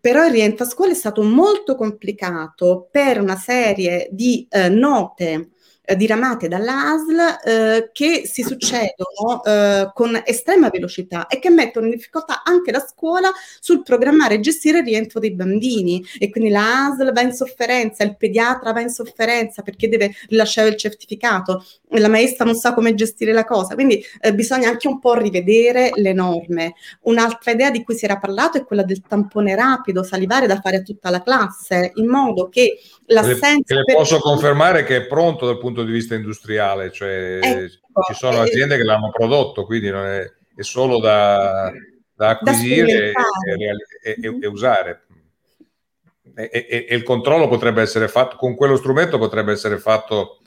Però 0.00 0.24
il 0.24 0.32
rientro 0.32 0.64
a 0.64 0.68
scuola 0.68 0.92
è 0.92 0.94
stato 0.94 1.22
molto 1.22 1.74
complicato 1.74 2.88
per 2.90 3.20
una 3.20 3.36
serie 3.36 4.08
di 4.10 4.46
eh, 4.50 4.68
note 4.68 5.50
eh, 5.90 5.96
diramate 5.96 6.46
dall'ASL 6.46 7.40
eh, 7.44 7.90
che 7.92 8.22
si 8.24 8.42
succedono 8.42 9.42
eh, 9.44 9.90
con 9.92 10.22
estrema 10.24 10.68
velocità 10.68 11.26
e 11.26 11.40
che 11.40 11.50
mettono 11.50 11.86
in 11.86 11.92
difficoltà 11.92 12.42
anche 12.44 12.70
la 12.70 12.78
scuola 12.78 13.32
sul 13.58 13.82
programmare 13.82 14.34
e 14.34 14.40
gestire 14.40 14.78
il 14.78 14.84
rientro 14.84 15.18
dei 15.18 15.32
bambini. 15.32 16.04
E 16.18 16.30
quindi 16.30 16.50
la 16.50 16.86
ASL 16.86 17.12
va 17.12 17.22
in 17.22 17.32
sofferenza, 17.32 18.04
il 18.04 18.16
pediatra 18.16 18.72
va 18.72 18.80
in 18.80 18.90
sofferenza 18.90 19.62
perché 19.62 19.88
deve 19.88 20.12
rilasciare 20.28 20.68
il 20.68 20.76
certificato, 20.76 21.64
la 21.88 22.08
maestra 22.08 22.44
non 22.44 22.54
sa 22.54 22.72
come 22.72 22.94
gestire 22.94 23.32
la 23.32 23.44
cosa, 23.44 23.74
quindi 23.74 24.00
eh, 24.20 24.32
bisogna 24.32 24.68
anche 24.68 24.86
un 24.86 25.00
po' 25.00 25.14
rivedere 25.14 25.90
le 25.96 26.12
norme. 26.12 26.74
Un'altra 27.02 27.50
idea 27.50 27.70
di 27.70 27.82
cui 27.82 27.96
si 27.96 28.04
era 28.04 28.18
parlato 28.18 28.58
è 28.58 28.64
quella 28.64 28.84
del 28.84 29.02
tampone 29.06 29.56
rapido 29.56 30.04
salivare 30.04 30.46
da 30.46 30.60
fare 30.60 30.76
a 30.76 30.82
tutta 30.82 31.10
la 31.10 31.22
classe, 31.22 31.90
in 31.94 32.06
modo 32.06 32.48
che 32.48 32.78
l'assenza... 33.06 33.74
Le, 33.74 33.82
le 33.84 33.94
posso 33.94 34.18
confermare 34.18 34.84
che 34.84 34.96
è 34.96 35.06
pronto 35.06 35.46
dal 35.46 35.58
punto 35.58 35.79
di 35.84 35.92
vista 35.92 36.14
industriale, 36.14 36.90
cioè 36.90 37.38
ecco, 37.42 38.02
ci 38.06 38.14
sono 38.14 38.40
aziende 38.40 38.76
che 38.76 38.84
l'hanno 38.84 39.10
prodotto, 39.10 39.64
quindi 39.64 39.90
non 39.90 40.04
è, 40.06 40.30
è 40.54 40.62
solo 40.62 41.00
da, 41.00 41.72
da 42.14 42.28
acquisire 42.30 43.12
da 43.12 43.54
e, 44.02 44.16
e, 44.20 44.38
e, 44.40 44.46
usare. 44.46 45.04
E, 46.34 46.86
il 46.90 47.02
controllo 47.02 47.48
potrebbe 47.48 47.82
essere 47.82 48.08
fatto, 48.08 48.36
con 48.36 48.54
quello 48.54 48.76
strumento 48.76 49.18
potrebbe 49.18 49.52
essere 49.52 49.78
fatto, 49.78 50.40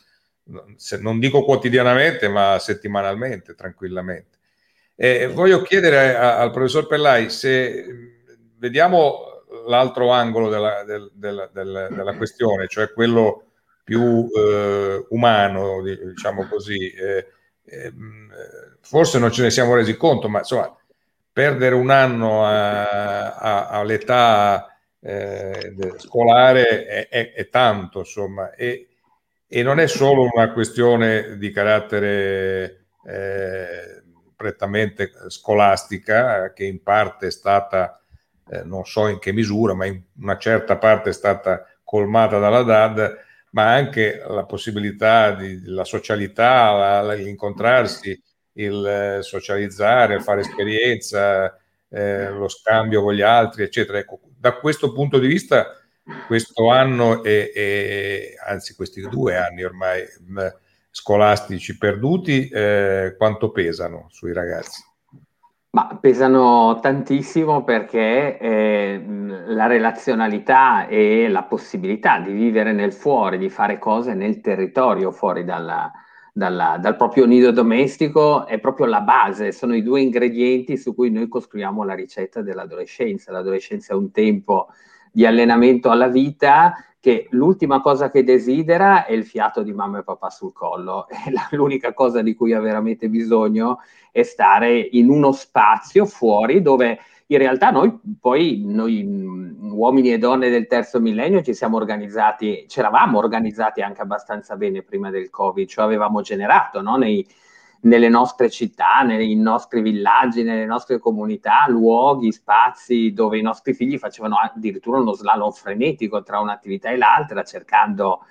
se, 0.75 0.97
non 0.97 1.19
dico 1.19 1.43
quotidianamente, 1.43 2.27
ma 2.27 2.57
settimanalmente, 2.59 3.55
tranquillamente. 3.55 4.37
voglio 5.33 5.61
chiedere 5.61 6.15
a, 6.15 6.39
al 6.39 6.51
professor 6.51 6.87
Pellai 6.87 7.29
se 7.29 7.85
vediamo 8.57 9.43
l'altro 9.67 10.11
angolo 10.11 10.49
della, 10.49 10.83
del, 10.83 11.11
del, 11.13 11.49
del, 11.53 11.87
della 11.91 12.15
questione, 12.15 12.67
cioè 12.67 12.91
quello 12.91 13.52
più 13.83 14.27
eh, 14.35 15.05
umano, 15.09 15.81
diciamo 15.81 16.47
così. 16.47 16.89
Eh, 16.91 17.27
eh, 17.65 17.93
forse 18.81 19.19
non 19.19 19.31
ce 19.31 19.43
ne 19.43 19.51
siamo 19.51 19.75
resi 19.75 19.95
conto, 19.97 20.29
ma 20.29 20.39
insomma, 20.39 20.75
perdere 21.31 21.75
un 21.75 21.89
anno 21.89 22.45
a, 22.45 23.35
a, 23.35 23.67
all'età 23.69 24.77
eh, 24.99 25.73
scolare 25.97 26.85
è, 26.85 27.07
è, 27.09 27.33
è, 27.33 27.49
tanto, 27.49 27.99
insomma, 27.99 28.53
e, 28.53 28.87
e, 29.47 29.63
non 29.63 29.79
è 29.79 29.87
solo 29.87 30.29
una 30.31 30.51
questione 30.53 31.37
di 31.37 31.51
carattere 31.51 32.85
eh, 33.05 34.03
prettamente 34.35 35.11
scolastica, 35.27 36.53
che 36.53 36.65
in 36.65 36.81
parte 36.83 37.27
è 37.27 37.31
stata 37.31 37.97
eh, 38.49 38.63
non 38.63 38.85
so 38.85 39.07
in 39.07 39.19
che 39.19 39.31
misura, 39.31 39.73
ma 39.73 39.85
in 39.85 40.01
una 40.19 40.37
certa 40.37 40.77
parte 40.77 41.09
è 41.09 41.13
stata 41.13 41.65
colmata 41.83 42.39
dalla 42.39 42.63
DAD, 42.63 43.17
ma 43.53 43.73
anche 43.73 44.21
la 44.27 44.45
possibilità 44.45 45.31
di 45.33 45.61
la 45.65 45.83
socialità, 45.83 47.01
la, 47.01 47.13
l'incontrarsi, 47.13 48.19
il 48.53 48.85
eh, 48.85 49.21
socializzare, 49.21 50.19
fare 50.19 50.41
esperienza, 50.41 51.55
eh, 51.89 52.29
lo 52.29 52.47
scambio 52.47 53.01
con 53.03 53.13
gli 53.13 53.21
altri, 53.21 53.63
eccetera. 53.63 53.99
Ecco, 53.99 54.19
da 54.37 54.53
questo 54.53 54.91
punto 54.91 55.19
di 55.19 55.27
vista, 55.27 55.67
questo 56.27 56.69
anno 56.69 57.23
e, 57.23 58.35
anzi 58.45 58.75
questi 58.75 59.01
due 59.07 59.37
anni 59.37 59.63
ormai 59.63 60.03
mh, 60.27 60.47
scolastici 60.89 61.77
perduti, 61.77 62.47
eh, 62.49 63.15
quanto 63.17 63.51
pesano 63.51 64.07
sui 64.09 64.33
ragazzi? 64.33 64.81
Ma 65.75 65.97
pesano 65.99 66.79
tantissimo 66.79 67.63
perché 67.63 68.37
eh, 68.37 69.03
la 69.47 69.65
relazionalità 69.65 70.85
e 70.85 71.27
la 71.27 71.41
possibilità 71.41 72.19
di 72.19 72.31
vivere 72.31 72.73
nel 72.73 72.93
fuori, 72.93 73.39
di 73.39 73.49
fare 73.49 73.79
cose 73.79 74.13
nel 74.13 74.39
territorio 74.39 75.11
fuori 75.11 75.43
dalla, 75.43 75.91
dalla, 76.31 76.77
dal 76.79 76.95
proprio 76.95 77.25
nido 77.25 77.49
domestico 77.49 78.45
è 78.45 78.59
proprio 78.59 78.85
la 78.85 79.01
base, 79.01 79.51
sono 79.51 79.73
i 79.73 79.81
due 79.81 80.01
ingredienti 80.01 80.77
su 80.77 80.93
cui 80.93 81.09
noi 81.09 81.27
costruiamo 81.27 81.83
la 81.83 81.95
ricetta 81.95 82.43
dell'adolescenza. 82.43 83.31
L'adolescenza 83.31 83.93
è 83.93 83.95
un 83.95 84.11
tempo 84.11 84.67
di 85.11 85.25
allenamento 85.25 85.89
alla 85.89 86.07
vita 86.07 86.75
che 87.03 87.27
l'ultima 87.31 87.81
cosa 87.81 88.09
che 88.09 88.23
desidera 88.23 89.03
è 89.03 89.11
il 89.11 89.25
fiato 89.25 89.61
di 89.61 89.73
mamma 89.73 89.99
e 89.99 90.03
papà 90.03 90.29
sul 90.29 90.53
collo. 90.53 91.07
L'unica 91.51 91.93
cosa 91.93 92.21
di 92.21 92.33
cui 92.33 92.53
ha 92.53 92.61
veramente 92.61 93.09
bisogno 93.09 93.79
è 94.09 94.23
stare 94.23 94.79
in 94.79 95.09
uno 95.09 95.33
spazio 95.33 96.05
fuori 96.05 96.61
dove 96.61 96.97
in 97.25 97.37
realtà 97.39 97.71
noi 97.71 97.93
poi, 98.17 98.63
noi 98.65 99.03
uomini 99.03 100.13
e 100.13 100.17
donne 100.17 100.49
del 100.49 100.65
terzo 100.65 101.01
millennio 101.01 101.41
ci 101.41 101.53
siamo 101.53 101.75
organizzati, 101.75 102.67
ci 102.69 102.79
eravamo 102.79 103.17
organizzati 103.17 103.81
anche 103.81 104.01
abbastanza 104.01 104.55
bene 104.55 104.81
prima 104.81 105.09
del 105.09 105.29
Covid, 105.29 105.67
cioè 105.67 105.83
avevamo 105.83 106.21
generato 106.21 106.81
no? 106.81 106.95
Nei, 106.95 107.27
nelle 107.83 108.09
nostre 108.09 108.49
città, 108.49 109.01
nei 109.01 109.35
nostri 109.35 109.81
villaggi, 109.81 110.43
nelle 110.43 110.65
nostre 110.65 110.99
comunità, 110.99 111.65
luoghi, 111.67 112.31
spazi 112.31 113.13
dove 113.13 113.37
i 113.37 113.41
nostri 113.41 113.73
figli 113.73 113.97
facevano 113.97 114.37
addirittura 114.37 114.99
uno 114.99 115.13
slalom 115.13 115.51
frenetico 115.51 116.23
tra 116.23 116.39
un'attività 116.39 116.89
e 116.89 116.97
l'altra, 116.97 117.43
cercando 117.43 118.21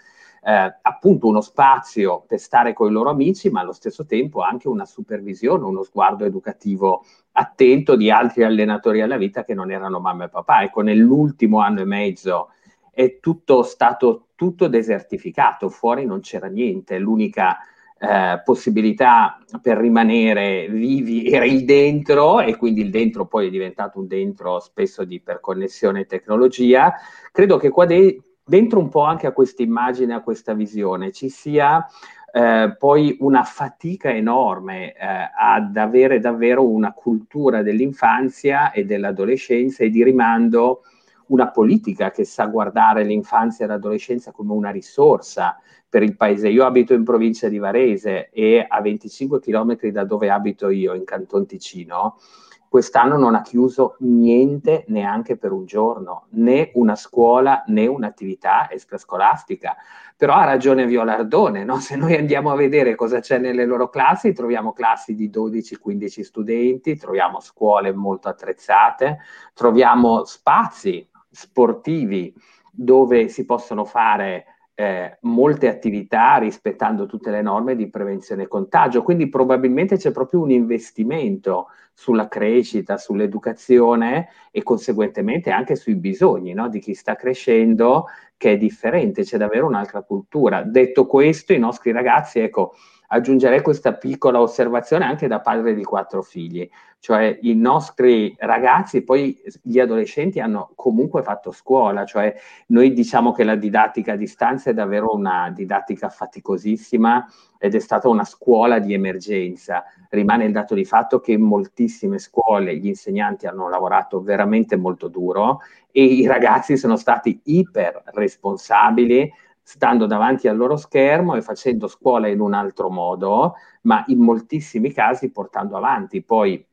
eh, 0.44 0.78
appunto 0.80 1.26
uno 1.26 1.40
spazio 1.40 2.24
per 2.26 2.38
stare 2.38 2.72
con 2.72 2.88
i 2.88 2.92
loro 2.92 3.10
amici, 3.10 3.50
ma 3.50 3.60
allo 3.60 3.72
stesso 3.72 4.06
tempo 4.06 4.40
anche 4.40 4.68
una 4.68 4.86
supervisione, 4.86 5.64
uno 5.64 5.82
sguardo 5.82 6.24
educativo 6.24 7.04
attento 7.32 7.94
di 7.94 8.10
altri 8.10 8.44
allenatori 8.44 9.02
alla 9.02 9.16
vita 9.16 9.44
che 9.44 9.54
non 9.54 9.70
erano 9.70 10.00
mamma 10.00 10.24
e 10.24 10.28
papà. 10.28 10.62
Ecco, 10.62 10.80
nell'ultimo 10.80 11.60
anno 11.60 11.80
e 11.80 11.84
mezzo 11.84 12.50
è 12.90 13.18
tutto 13.20 13.62
stato 13.62 14.28
tutto 14.34 14.66
desertificato, 14.66 15.68
fuori 15.68 16.04
non 16.04 16.20
c'era 16.20 16.48
niente, 16.48 16.98
l'unica 16.98 17.58
eh, 18.02 18.42
possibilità 18.44 19.38
per 19.60 19.78
rimanere 19.78 20.66
vivi 20.68 21.30
era 21.30 21.44
il 21.44 21.64
dentro 21.64 22.40
e 22.40 22.56
quindi 22.56 22.80
il 22.80 22.90
dentro 22.90 23.26
poi 23.26 23.46
è 23.46 23.50
diventato 23.50 24.00
un 24.00 24.08
dentro 24.08 24.58
spesso 24.58 25.04
di 25.04 25.20
perconnessione 25.20 26.00
e 26.00 26.06
tecnologia. 26.06 26.94
Credo 27.30 27.58
che 27.58 27.68
qua 27.68 27.86
de- 27.86 28.20
dentro 28.44 28.80
un 28.80 28.88
po' 28.88 29.04
anche 29.04 29.28
a 29.28 29.32
questa 29.32 29.62
immagine, 29.62 30.14
a 30.14 30.20
questa 30.20 30.52
visione, 30.52 31.12
ci 31.12 31.28
sia 31.28 31.86
eh, 32.32 32.74
poi 32.76 33.16
una 33.20 33.44
fatica 33.44 34.10
enorme 34.10 34.94
eh, 34.94 34.96
ad 35.38 35.76
avere 35.76 36.18
davvero 36.18 36.66
una 36.66 36.92
cultura 36.92 37.62
dell'infanzia 37.62 38.72
e 38.72 38.84
dell'adolescenza 38.84 39.84
e 39.84 39.90
di 39.90 40.02
rimando 40.02 40.82
una 41.26 41.50
politica 41.50 42.10
che 42.10 42.24
sa 42.24 42.46
guardare 42.46 43.04
l'infanzia 43.04 43.64
e 43.64 43.68
l'adolescenza 43.68 44.32
come 44.32 44.52
una 44.52 44.70
risorsa 44.70 45.56
per 45.92 46.02
il 46.02 46.16
paese. 46.16 46.48
Io 46.48 46.64
abito 46.64 46.94
in 46.94 47.04
provincia 47.04 47.50
di 47.50 47.58
Varese 47.58 48.30
e 48.30 48.64
a 48.66 48.80
25 48.80 49.40
km 49.40 49.76
da 49.88 50.04
dove 50.04 50.30
abito 50.30 50.70
io, 50.70 50.94
in 50.94 51.04
Canton 51.04 51.44
Ticino, 51.44 52.16
quest'anno 52.66 53.18
non 53.18 53.34
ha 53.34 53.42
chiuso 53.42 53.96
niente 53.98 54.86
neanche 54.88 55.36
per 55.36 55.52
un 55.52 55.66
giorno, 55.66 56.28
né 56.30 56.70
una 56.76 56.96
scuola 56.96 57.62
né 57.66 57.86
un'attività 57.86 58.70
extrascolastica. 58.70 59.76
Però 60.16 60.32
ha 60.32 60.46
ragione 60.46 60.86
Violardone, 60.86 61.62
no? 61.62 61.78
se 61.78 61.96
noi 61.96 62.16
andiamo 62.16 62.50
a 62.50 62.56
vedere 62.56 62.94
cosa 62.94 63.20
c'è 63.20 63.36
nelle 63.36 63.66
loro 63.66 63.90
classi, 63.90 64.32
troviamo 64.32 64.72
classi 64.72 65.14
di 65.14 65.28
12-15 65.28 66.22
studenti, 66.22 66.96
troviamo 66.96 67.38
scuole 67.40 67.92
molto 67.92 68.30
attrezzate, 68.30 69.18
troviamo 69.52 70.24
spazi 70.24 71.06
sportivi 71.30 72.34
dove 72.72 73.28
si 73.28 73.44
possono 73.44 73.84
fare 73.84 74.46
eh, 74.74 75.18
molte 75.22 75.68
attività 75.68 76.36
rispettando 76.36 77.06
tutte 77.06 77.30
le 77.30 77.42
norme 77.42 77.76
di 77.76 77.88
prevenzione 77.88 78.48
contagio. 78.48 79.02
Quindi 79.02 79.28
probabilmente 79.28 79.96
c'è 79.96 80.12
proprio 80.12 80.40
un 80.40 80.50
investimento 80.50 81.68
sulla 81.94 82.28
crescita, 82.28 82.96
sull'educazione 82.96 84.28
e 84.50 84.62
conseguentemente 84.62 85.50
anche 85.50 85.76
sui 85.76 85.94
bisogni 85.96 86.54
no? 86.54 86.68
di 86.68 86.80
chi 86.80 86.94
sta 86.94 87.14
crescendo 87.14 88.06
che 88.36 88.52
è 88.52 88.56
differente, 88.56 89.22
c'è 89.22 89.36
davvero 89.36 89.66
un'altra 89.66 90.02
cultura. 90.02 90.62
Detto 90.62 91.06
questo, 91.06 91.52
i 91.52 91.58
nostri 91.58 91.92
ragazzi, 91.92 92.40
ecco, 92.40 92.74
aggiungerei 93.12 93.60
questa 93.60 93.92
piccola 93.92 94.40
osservazione 94.40 95.04
anche 95.04 95.26
da 95.26 95.40
padre 95.40 95.74
di 95.74 95.84
quattro 95.84 96.22
figli, 96.22 96.68
cioè 96.98 97.38
i 97.42 97.54
nostri 97.54 98.34
ragazzi, 98.38 99.02
poi 99.02 99.38
gli 99.60 99.78
adolescenti 99.78 100.40
hanno 100.40 100.70
comunque 100.74 101.22
fatto 101.22 101.50
scuola, 101.50 102.06
cioè 102.06 102.34
noi 102.68 102.94
diciamo 102.94 103.32
che 103.32 103.44
la 103.44 103.54
didattica 103.54 104.12
a 104.12 104.16
distanza 104.16 104.70
è 104.70 104.74
davvero 104.74 105.14
una 105.14 105.50
didattica 105.54 106.08
faticosissima 106.08 107.26
ed 107.58 107.74
è 107.74 107.80
stata 107.80 108.08
una 108.08 108.24
scuola 108.24 108.78
di 108.78 108.94
emergenza. 108.94 109.84
Rimane 110.08 110.46
il 110.46 110.52
dato 110.52 110.74
di 110.74 110.86
fatto 110.86 111.20
che 111.20 111.32
in 111.32 111.42
moltissime 111.42 112.18
scuole 112.18 112.76
gli 112.76 112.86
insegnanti 112.86 113.46
hanno 113.46 113.68
lavorato 113.68 114.22
veramente 114.22 114.76
molto 114.76 115.08
duro 115.08 115.60
e 115.90 116.02
i 116.02 116.26
ragazzi 116.26 116.78
sono 116.78 116.96
stati 116.96 117.40
iper 117.44 118.04
responsabili 118.06 119.30
stando 119.62 120.06
davanti 120.06 120.48
al 120.48 120.56
loro 120.56 120.76
schermo 120.76 121.36
e 121.36 121.42
facendo 121.42 121.86
scuola 121.86 122.28
in 122.28 122.40
un 122.40 122.52
altro 122.52 122.90
modo, 122.90 123.54
ma 123.82 124.04
in 124.08 124.18
moltissimi 124.18 124.92
casi 124.92 125.30
portando 125.30 125.76
avanti 125.76 126.22
poi 126.22 126.64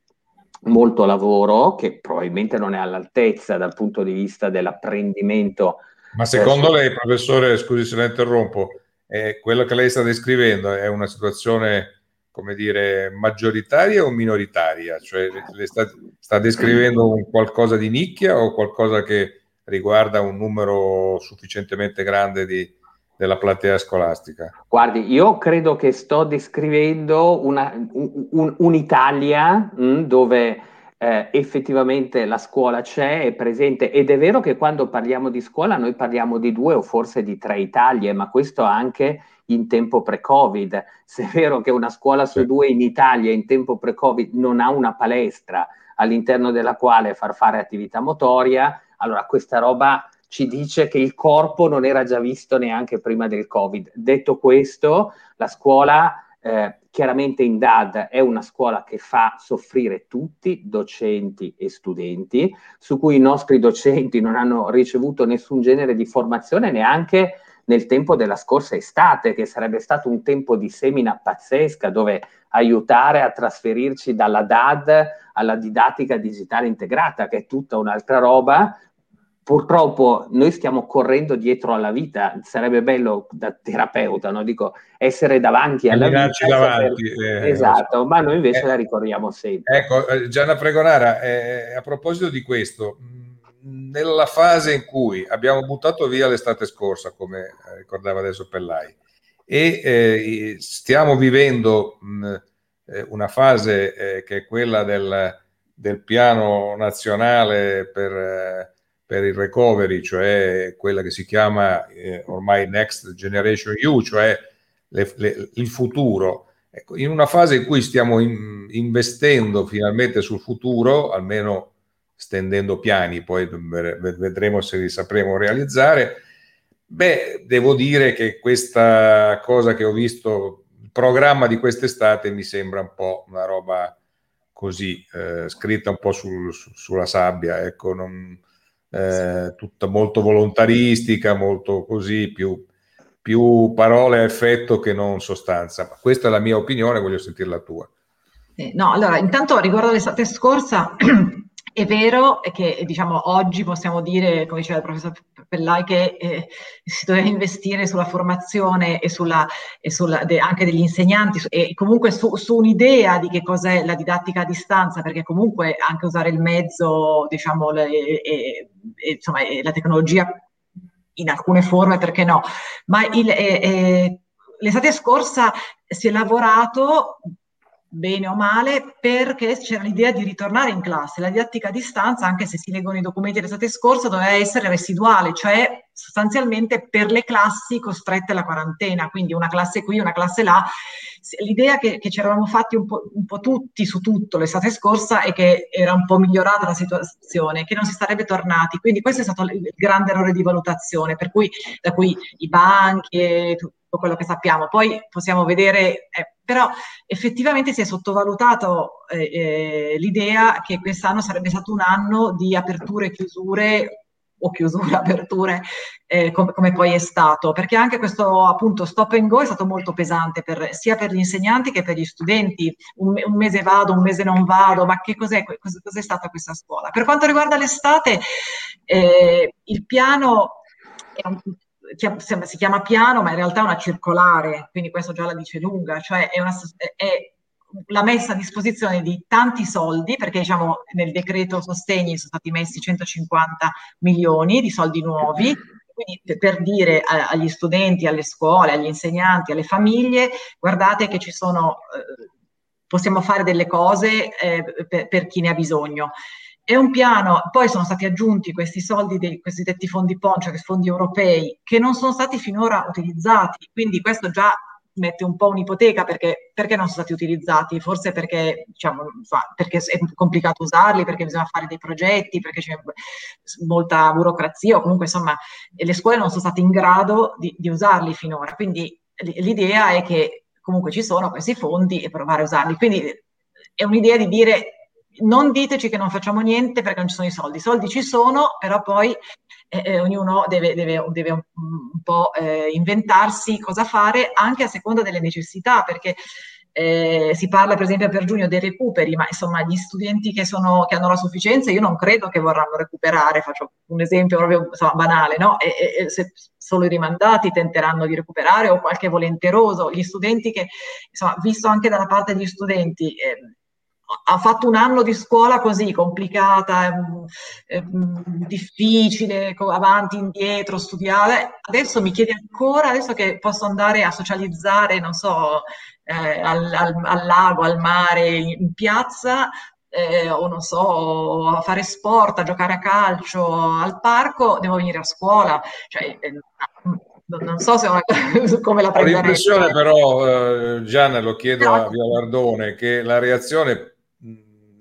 molto 0.61 1.05
lavoro 1.05 1.75
che 1.75 1.99
probabilmente 1.99 2.57
non 2.57 2.73
è 2.73 2.77
all'altezza 2.77 3.57
dal 3.57 3.73
punto 3.73 4.03
di 4.03 4.11
vista 4.11 4.49
dell'apprendimento. 4.49 5.77
Ma 6.15 6.25
secondo 6.25 6.71
lei, 6.71 6.91
professore, 6.91 7.55
scusi 7.57 7.85
se 7.85 7.95
la 7.95 8.05
interrompo, 8.05 8.81
eh, 9.07 9.39
quello 9.39 9.63
che 9.63 9.75
lei 9.75 9.89
sta 9.89 10.01
descrivendo 10.01 10.73
è 10.73 10.87
una 10.87 11.07
situazione, 11.07 12.01
come 12.31 12.55
dire, 12.55 13.11
maggioritaria 13.11 14.03
o 14.03 14.09
minoritaria? 14.09 14.99
Cioè, 14.99 15.29
sta, 15.65 15.89
sta 16.19 16.39
descrivendo 16.39 17.13
un 17.13 17.29
qualcosa 17.29 17.77
di 17.77 17.89
nicchia 17.89 18.37
o 18.37 18.53
qualcosa 18.53 19.03
che 19.03 19.35
riguarda 19.65 20.19
un 20.19 20.35
numero 20.35 21.19
sufficientemente 21.19 22.03
grande 22.03 22.45
di, 22.47 22.78
della 23.19 23.37
platea 23.37 23.77
scolastica? 23.77 24.49
Guardi, 24.65 25.11
io 25.11 25.37
credo 25.37 25.75
che 25.75 25.91
sto 25.91 26.23
descrivendo 26.23 27.45
una, 27.45 27.69
un, 27.91 28.55
un'Italia 28.57 29.71
mh, 29.75 29.83
mm, 29.83 30.01
dove 30.03 30.61
eh, 30.97 31.27
effettivamente 31.33 32.23
la 32.23 32.37
scuola 32.37 32.79
c'è, 32.79 33.23
è 33.23 33.33
presente 33.33 33.91
ed 33.91 34.09
è 34.09 34.17
vero 34.17 34.39
che 34.39 34.55
quando 34.55 34.87
parliamo 34.87 35.27
di 35.29 35.41
scuola 35.41 35.75
noi 35.75 35.95
parliamo 35.95 36.37
di 36.37 36.53
due 36.53 36.75
o 36.75 36.81
forse 36.81 37.21
di 37.21 37.37
tre 37.37 37.59
Italie, 37.59 38.13
ma 38.13 38.29
questo 38.29 38.63
anche 38.63 39.21
in 39.47 39.67
tempo 39.67 40.01
pre-Covid. 40.01 40.85
Se 41.03 41.23
è 41.23 41.27
vero 41.27 41.59
che 41.59 41.71
una 41.71 41.89
scuola 41.89 42.25
su 42.25 42.45
due 42.45 42.67
in 42.67 42.79
Italia 42.79 43.33
in 43.33 43.45
tempo 43.45 43.77
pre-Covid 43.77 44.33
non 44.33 44.61
ha 44.61 44.69
una 44.69 44.93
palestra 44.93 45.67
all'interno 45.95 46.51
della 46.51 46.77
quale 46.77 47.15
far 47.15 47.35
fare 47.35 47.59
attività 47.59 47.99
motoria, 47.99 48.81
allora 48.95 49.25
questa 49.25 49.59
roba 49.59 50.08
ci 50.29 50.47
dice 50.47 50.87
che 50.87 50.99
il 50.99 51.15
corpo 51.15 51.67
non 51.67 51.83
era 51.83 52.03
già 52.03 52.19
visto 52.19 52.57
neanche 52.57 52.99
prima 52.99 53.27
del 53.27 53.47
Covid. 53.47 53.91
Detto 53.95 54.37
questo, 54.37 55.13
la 55.35 55.47
scuola 55.47 56.23
eh, 56.39 56.77
chiaramente 56.91 57.43
in 57.43 57.57
DAD 57.57 58.07
è 58.09 58.19
una 58.19 58.41
scuola 58.41 58.83
che 58.83 58.97
fa 58.97 59.35
soffrire 59.39 60.05
tutti, 60.07 60.61
docenti 60.65 61.53
e 61.57 61.69
studenti, 61.69 62.55
su 62.77 62.99
cui 62.99 63.15
i 63.15 63.19
nostri 63.19 63.59
docenti 63.59 64.21
non 64.21 64.35
hanno 64.35 64.69
ricevuto 64.69 65.25
nessun 65.25 65.61
genere 65.61 65.95
di 65.95 66.05
formazione 66.05 66.71
neanche 66.71 67.33
nel 67.65 67.87
tempo 67.87 68.15
della 68.15 68.35
scorsa 68.35 68.75
estate, 68.75 69.33
che 69.33 69.45
sarebbe 69.45 69.79
stato 69.79 70.09
un 70.09 70.23
tempo 70.23 70.55
di 70.55 70.69
semina 70.69 71.19
pazzesca, 71.21 71.89
dove 71.89 72.21
aiutare 72.49 73.21
a 73.21 73.31
trasferirci 73.31 74.15
dalla 74.15 74.43
DAD 74.43 75.07
alla 75.33 75.55
didattica 75.55 76.17
digitale 76.17 76.67
integrata, 76.67 77.27
che 77.27 77.37
è 77.37 77.45
tutta 77.45 77.77
un'altra 77.77 78.17
roba, 78.17 78.75
purtroppo 79.49 80.27
noi 80.29 80.51
stiamo 80.51 80.85
correndo 80.85 81.35
dietro 81.35 81.73
alla 81.73 81.91
vita, 81.91 82.39
sarebbe 82.43 82.83
bello 82.83 83.25
da 83.31 83.51
terapeuta, 83.51 84.29
no? 84.29 84.43
Dico, 84.43 84.75
essere 84.95 85.39
davanti 85.39 85.89
alla 85.89 86.07
vita. 86.07 86.29
Davanti, 86.47 87.07
saper... 87.07 87.45
eh, 87.45 87.49
esatto, 87.49 88.05
ma 88.05 88.21
noi 88.21 88.35
invece 88.35 88.59
eh, 88.61 88.67
la 88.67 88.75
ricorriamo 88.75 89.31
sempre. 89.31 89.75
Ecco, 89.75 90.07
eh, 90.07 90.27
Gianna 90.27 90.55
Pregonara, 90.55 91.19
eh, 91.21 91.73
a 91.73 91.81
proposito 91.81 92.29
di 92.29 92.43
questo, 92.43 92.99
nella 93.61 94.27
fase 94.27 94.75
in 94.75 94.85
cui 94.85 95.25
abbiamo 95.27 95.65
buttato 95.65 96.07
via 96.07 96.27
l'estate 96.27 96.67
scorsa, 96.67 97.15
come 97.17 97.39
eh, 97.39 97.77
ricordava 97.77 98.19
adesso 98.19 98.47
Pellai, 98.47 98.95
e 99.45 99.81
eh, 99.83 100.55
stiamo 100.59 101.15
vivendo 101.15 101.97
mh, 102.01 102.35
una 103.07 103.27
fase 103.27 104.23
che 104.27 104.35
è 104.35 104.45
quella 104.45 104.83
del, 104.83 105.35
del 105.73 106.03
piano 106.03 106.75
nazionale 106.75 107.89
per, 107.91 108.77
per, 109.09 109.23
il 109.23 109.33
recovery, 109.33 110.03
cioè 110.03 110.75
quella 110.77 111.01
che 111.01 111.09
si 111.09 111.25
chiama 111.25 111.87
eh, 111.87 112.23
ormai 112.27 112.69
Next 112.69 113.15
Generation 113.15 113.73
EU, 113.81 114.03
cioè 114.03 114.37
le, 114.89 115.13
le, 115.15 115.49
il 115.55 115.67
futuro. 115.67 116.51
Ecco, 116.69 116.95
in 116.95 117.09
una 117.09 117.25
fase 117.25 117.55
in 117.55 117.65
cui 117.65 117.81
stiamo 117.81 118.19
in, 118.19 118.67
investendo 118.69 119.65
finalmente 119.65 120.21
sul 120.21 120.39
futuro, 120.39 121.09
almeno 121.09 121.71
stendendo 122.13 122.77
piani, 122.77 123.23
poi 123.23 123.49
vedremo 123.49 124.61
se 124.61 124.77
li 124.77 124.89
sapremo 124.89 125.37
realizzare. 125.37 126.17
Beh, 126.85 127.45
devo 127.47 127.73
dire 127.73 128.13
che 128.13 128.37
questa 128.37 129.39
cosa 129.43 129.73
che 129.73 129.85
ho 129.85 129.91
visto, 129.91 130.65
il 130.83 130.91
programma 130.91 131.47
di 131.47 131.57
quest'estate 131.57 132.29
mi 132.29 132.43
sembra 132.43 132.81
un 132.81 132.91
po' 132.95 133.25
una 133.27 133.45
roba 133.45 133.97
così, 134.53 135.03
eh, 135.13 135.49
scritta 135.49 135.89
un 135.89 135.97
po' 135.99 136.11
sul, 136.11 136.53
su, 136.53 136.69
sulla 136.75 137.07
sabbia, 137.07 137.61
ecco, 137.63 137.95
non, 137.95 138.37
eh, 138.89 139.53
tutta 139.55 139.87
molto 139.87 140.21
volontaristica, 140.21 141.35
molto 141.35 141.85
così, 141.85 142.31
più, 142.31 142.65
più 143.21 143.73
parole 143.75 144.19
a 144.19 144.23
effetto 144.23 144.79
che 144.79 144.93
non 144.93 145.21
sostanza. 145.21 145.87
Questa 146.01 146.27
è 146.27 146.31
la 146.31 146.39
mia 146.39 146.57
opinione, 146.57 146.99
voglio 146.99 147.17
sentire 147.17 147.49
la 147.49 147.59
tua. 147.59 147.89
No, 148.73 148.91
allora, 148.91 149.17
intanto 149.17 149.57
riguardo 149.59 149.91
l'estate 149.91 150.25
scorsa, 150.25 150.95
È 151.71 151.85
vero 151.85 152.39
che 152.39 152.83
diciamo, 152.85 153.29
oggi 153.29 153.63
possiamo 153.63 154.01
dire, 154.01 154.45
come 154.45 154.61
diceva 154.61 154.79
il 154.79 154.85
professor 154.85 155.11
Pellai, 155.47 155.83
che 155.83 156.17
eh, 156.19 156.47
si 156.83 157.05
doveva 157.05 157.27
investire 157.27 157.87
sulla 157.87 158.05
formazione 158.05 158.99
e, 158.99 159.09
sulla, 159.09 159.47
e 159.79 159.91
sulla, 159.91 160.23
de, 160.23 160.39
anche 160.39 160.65
degli 160.65 160.79
insegnanti 160.79 161.41
e 161.49 161.73
comunque 161.73 162.11
su, 162.11 162.35
su, 162.35 162.55
un'idea 162.55 163.19
di 163.19 163.29
che 163.29 163.41
cos'è 163.41 163.85
la 163.85 163.95
didattica 163.95 164.41
a 164.41 164.45
distanza, 164.45 165.01
perché 165.01 165.23
comunque 165.23 165.75
anche 165.87 166.05
usare 166.05 166.29
il 166.29 166.39
mezzo, 166.39 167.25
diciamo, 167.29 167.71
le, 167.71 167.87
e, 167.87 168.21
e, 168.23 169.11
insomma, 169.13 169.39
la 169.61 169.71
tecnologia 169.71 170.27
in 171.13 171.29
alcune 171.29 171.61
forme, 171.61 171.97
perché 171.97 172.23
no? 172.23 172.41
Ma 172.85 173.05
il, 173.05 173.29
eh, 173.29 174.19
l'estate 174.59 174.91
scorsa 174.91 175.51
si 175.85 176.07
è 176.07 176.11
lavorato 176.11 177.19
bene 177.89 178.27
o 178.27 178.35
male, 178.35 178.95
perché 178.99 179.57
c'era 179.57 179.83
l'idea 179.83 180.11
di 180.11 180.23
ritornare 180.23 180.69
in 180.69 180.81
classe. 180.81 181.21
La 181.21 181.29
didattica 181.29 181.69
a 181.69 181.71
distanza, 181.71 182.27
anche 182.27 182.45
se 182.45 182.57
si 182.57 182.71
leggono 182.71 182.97
i 182.97 183.01
documenti 183.01 183.39
dell'estate 183.39 183.67
scorsa, 183.67 184.09
doveva 184.09 184.29
essere 184.29 184.69
residuale, 184.69 185.33
cioè 185.33 185.85
sostanzialmente 185.91 186.87
per 186.87 187.11
le 187.11 187.23
classi 187.23 187.79
costrette 187.79 188.31
alla 188.31 188.45
quarantena, 188.45 189.09
quindi 189.09 189.33
una 189.33 189.47
classe 189.47 189.83
qui, 189.83 189.99
una 189.99 190.13
classe 190.13 190.43
là. 190.43 190.63
L'idea 191.43 191.77
che, 191.77 191.97
che 191.97 192.09
ci 192.09 192.19
eravamo 192.19 192.45
fatti 192.45 192.77
un 192.77 192.85
po', 192.85 193.11
un 193.13 193.25
po', 193.25 193.39
tutti 193.39 193.85
su 193.85 193.99
tutto 193.99 194.37
l'estate 194.37 194.69
scorsa 194.69 195.21
è 195.21 195.33
che 195.33 195.67
era 195.69 195.93
un 195.93 196.05
po' 196.05 196.17
migliorata 196.17 196.65
la 196.65 196.73
situazione, 196.73 197.65
che 197.65 197.75
non 197.75 197.83
si 197.83 197.91
sarebbe 197.91 198.23
tornati. 198.23 198.77
Quindi 198.77 199.01
questo 199.01 199.21
è 199.21 199.23
stato 199.23 199.43
il 199.43 199.73
grande 199.75 200.11
errore 200.11 200.31
di 200.31 200.41
valutazione, 200.41 201.15
per 201.15 201.31
cui 201.31 201.49
da 201.81 201.93
cui 201.93 202.15
i 202.37 202.47
banchi 202.47 203.17
e 203.17 203.55
tutto 203.57 203.78
quello 203.97 204.15
che 204.15 204.25
sappiamo. 204.25 204.67
Poi 204.67 204.99
possiamo 205.09 205.45
vedere, 205.45 206.09
eh, 206.09 206.35
però 206.43 206.69
effettivamente 207.05 207.73
si 207.73 207.81
è 207.81 207.85
sottovalutato 207.85 209.05
eh, 209.07 209.23
eh, 209.23 209.95
l'idea 209.97 210.61
che 210.61 210.79
quest'anno 210.79 211.21
sarebbe 211.21 211.49
stato 211.49 211.71
un 211.71 211.81
anno 211.81 212.35
di 212.35 212.55
aperture 212.55 213.07
e 213.07 213.11
chiusure 213.11 214.03
o 214.41 214.51
chiusure, 214.51 214.95
aperture, 214.95 215.61
eh, 216.05 216.31
com- 216.31 216.51
come 216.53 216.71
poi 216.71 216.93
è 216.93 216.97
stato, 216.97 217.51
perché 217.51 217.75
anche 217.75 217.97
questo 217.97 218.45
appunto 218.45 218.85
stop 218.85 219.11
and 219.13 219.27
go 219.27 219.41
è 219.41 219.45
stato 219.45 219.65
molto 219.65 219.93
pesante 219.93 220.43
per, 220.43 220.73
sia 220.73 220.95
per 220.95 221.11
gli 221.11 221.17
insegnanti 221.17 221.71
che 221.71 221.83
per 221.83 221.97
gli 221.97 222.05
studenti. 222.05 222.73
Un, 222.95 223.15
un, 223.25 223.35
mese 223.35 223.61
vado, 223.61 223.93
un 223.93 224.01
mese 224.01 224.23
non 224.23 224.43
vado, 224.43 224.85
ma 224.85 224.99
che 225.01 225.15
cos'è, 225.15 225.43
cos- 225.43 225.81
cos'è 225.81 226.01
stata 226.01 226.29
questa 226.29 226.53
scuola? 226.53 226.89
Per 226.89 227.03
quanto 227.03 227.25
riguarda 227.25 227.57
l'estate, 227.57 228.19
eh, 228.85 229.53
il 229.63 229.85
piano 229.85 230.61
è 231.13 231.27
un, 231.27 231.39
si 231.95 232.57
chiama 232.57 232.81
piano, 232.81 233.21
ma 233.21 233.29
in 233.29 233.35
realtà 233.35 233.61
è 233.61 233.63
una 233.63 233.77
circolare, 233.77 234.69
quindi 234.71 234.91
questo 234.91 235.13
già 235.13 235.25
la 235.25 235.33
dice 235.33 235.59
lunga, 235.59 235.99
cioè 235.99 236.29
è, 236.29 236.39
una, 236.39 236.53
è 236.95 237.33
la 237.87 238.03
messa 238.03 238.33
a 238.33 238.35
disposizione 238.35 239.01
di 239.01 239.23
tanti 239.27 239.65
soldi, 239.65 240.15
perché 240.15 240.39
diciamo 240.39 240.83
nel 240.93 241.11
decreto 241.11 241.61
sostegni 241.61 242.17
sono 242.17 242.29
stati 242.29 242.51
messi 242.51 242.79
150 242.79 243.71
milioni 243.99 244.61
di 244.61 244.69
soldi 244.69 245.01
nuovi, 245.01 245.55
quindi 245.93 246.37
per 246.37 246.61
dire 246.61 247.01
agli 247.01 247.49
studenti, 247.49 248.07
alle 248.07 248.23
scuole, 248.23 248.71
agli 248.71 248.85
insegnanti, 248.85 249.51
alle 249.51 249.63
famiglie, 249.63 250.29
guardate 250.57 251.07
che 251.07 251.19
ci 251.19 251.31
sono, 251.31 251.79
eh, 251.93 252.29
possiamo 252.87 253.21
fare 253.21 253.43
delle 253.43 253.67
cose 253.67 254.35
eh, 254.37 254.63
per, 254.87 255.07
per 255.07 255.27
chi 255.27 255.41
ne 255.41 255.49
ha 255.49 255.53
bisogno. 255.53 256.11
È 256.69 256.75
un 256.75 256.91
piano, 256.91 257.41
poi 257.49 257.67
sono 257.67 257.83
stati 257.83 258.05
aggiunti 258.05 258.51
questi 258.51 258.79
soldi 258.79 259.17
dei 259.17 259.41
cosiddetti 259.41 259.87
fondi 259.87 260.19
PON, 260.19 260.39
cioè 260.39 260.55
fondi 260.57 260.87
europei, 260.87 261.59
che 261.63 261.79
non 261.79 261.95
sono 261.95 262.11
stati 262.11 262.37
finora 262.37 262.85
utilizzati, 262.87 263.67
quindi 263.73 263.99
questo 264.01 264.29
già 264.29 264.53
mette 264.97 265.23
un 265.23 265.35
po' 265.35 265.47
un'ipoteca 265.47 266.03
perché, 266.03 266.51
perché 266.53 266.75
non 266.75 266.87
sono 266.87 267.03
stati 267.03 267.13
utilizzati, 267.13 267.79
forse 267.79 268.11
perché, 268.11 268.65
diciamo, 268.67 269.01
perché 269.55 269.79
è 269.79 269.97
complicato 270.13 270.61
usarli, 270.61 271.05
perché 271.05 271.25
bisogna 271.25 271.47
fare 271.49 271.65
dei 271.65 271.79
progetti, 271.79 272.39
perché 272.39 272.61
c'è 272.61 272.77
molta 273.65 274.13
burocrazia 274.13 274.77
o 274.77 274.81
comunque 274.81 275.05
insomma 275.05 275.35
le 275.75 275.93
scuole 275.95 276.17
non 276.17 276.29
sono 276.29 276.41
state 276.41 276.61
in 276.61 276.69
grado 276.69 277.33
di, 277.39 277.55
di 277.57 277.69
usarli 277.69 278.13
finora, 278.13 278.53
quindi 278.53 278.95
l'idea 279.39 279.93
è 279.93 280.03
che 280.03 280.43
comunque 280.61 280.91
ci 280.91 281.01
sono 281.01 281.31
questi 281.31 281.55
fondi 281.55 282.03
e 282.03 282.11
provare 282.11 282.41
a 282.41 282.45
usarli, 282.45 282.75
quindi 282.75 283.11
è 283.73 283.85
un'idea 283.85 284.17
di 284.17 284.27
dire 284.27 284.73
non 285.17 285.51
diteci 285.51 285.89
che 285.89 285.97
non 285.97 286.09
facciamo 286.09 286.41
niente 286.41 286.81
perché 286.81 286.99
non 286.99 287.07
ci 287.07 287.15
sono 287.15 287.27
i 287.27 287.31
soldi, 287.31 287.57
i 287.57 287.61
soldi 287.61 287.87
ci 287.87 288.01
sono, 288.01 288.55
però 288.59 288.81
poi 288.81 289.15
eh, 289.67 289.81
eh, 289.83 289.99
ognuno 289.99 290.45
deve, 290.47 290.73
deve, 290.73 291.05
deve 291.09 291.31
un, 291.31 291.41
po' 292.03 292.33
eh, 292.33 292.69
inventarsi 292.71 293.59
cosa 293.59 293.83
fare 293.83 294.31
anche 294.33 294.63
a 294.63 294.67
seconda 294.67 295.01
delle 295.01 295.19
necessità, 295.19 295.83
perché 295.83 296.15
eh, 296.71 297.31
si 297.33 297.47
parla 297.47 297.75
per 297.75 297.83
esempio 297.83 298.09
per 298.09 298.25
giugno 298.25 298.47
dei 298.47 298.59
recuperi, 298.59 299.15
ma 299.15 299.25
insomma 299.27 299.63
gli 299.63 299.75
studenti 299.75 300.31
che, 300.31 300.45
sono, 300.45 300.85
che, 300.85 300.95
hanno 300.95 301.07
la 301.09 301.15
sufficienza 301.15 301.71
io 301.71 301.81
non 301.81 301.95
credo 301.95 302.29
che 302.29 302.39
vorranno 302.39 302.77
recuperare, 302.77 303.41
faccio 303.41 303.73
un 303.87 304.01
esempio 304.01 304.37
proprio 304.37 304.67
insomma, 304.69 304.93
banale, 304.93 305.35
no? 305.37 305.59
E, 305.59 306.03
e, 306.03 306.09
se 306.09 306.31
solo 306.57 306.85
i 306.85 306.89
rimandati 306.89 307.51
tenteranno 307.51 308.05
di 308.05 308.15
recuperare 308.15 308.69
o 308.69 308.79
qualche 308.79 309.07
volenteroso, 309.07 309.91
gli 309.91 310.03
studenti 310.03 310.51
che, 310.51 310.67
insomma, 311.09 311.35
visto 311.41 311.67
anche 311.67 311.89
dalla 311.89 312.05
parte 312.05 312.33
degli 312.33 312.45
studenti, 312.45 313.15
eh, 313.15 313.57
ha 314.23 314.37
fatto 314.39 314.67
un 314.67 314.75
anno 314.75 315.03
di 315.03 315.13
scuola 315.13 315.59
così 315.59 315.91
complicata, 315.91 316.91
difficile, 318.47 319.53
avanti, 319.55 320.17
indietro, 320.17 320.79
studiare. 320.79 321.59
Adesso 321.61 322.01
mi 322.01 322.11
chiede 322.11 322.33
ancora, 322.33 322.89
adesso 322.89 323.13
che 323.13 323.37
posso 323.37 323.65
andare 323.65 324.03
a 324.03 324.11
socializzare, 324.11 324.99
non 324.99 325.13
so, 325.13 325.61
eh, 326.03 326.41
al, 326.41 326.73
al, 326.73 326.95
al, 327.03 327.25
lago, 327.27 327.61
al 327.61 327.77
mare, 327.77 328.35
in 328.35 328.73
piazza, 328.73 329.49
eh, 329.89 330.29
o 330.31 330.47
non 330.47 330.61
so, 330.61 331.47
a 331.47 331.61
fare 331.61 331.83
sport, 331.83 332.39
a 332.39 332.43
giocare 332.43 332.73
a 332.73 332.79
calcio, 332.79 333.45
al 333.79 333.99
parco, 333.99 334.57
devo 334.59 334.77
venire 334.77 334.97
a 334.97 335.03
scuola. 335.03 335.61
Cioè, 335.87 336.17
eh, 336.19 336.33
non 337.27 337.59
so 337.59 337.77
se 337.77 337.87
una 337.87 338.01
come 338.61 338.81
la 338.81 338.89
prenderete. 338.89 339.19
Ho 339.19 339.21
l'impressione 339.21 339.71
però, 339.71 340.77
eh, 340.77 340.83
Gianna, 340.83 341.19
lo 341.19 341.35
chiedo 341.35 341.65
no. 341.65 341.73
a 341.75 341.89
Via 341.89 342.05
Lardone, 342.05 342.73
che 342.73 343.03
la 343.03 343.19
reazione 343.19 343.97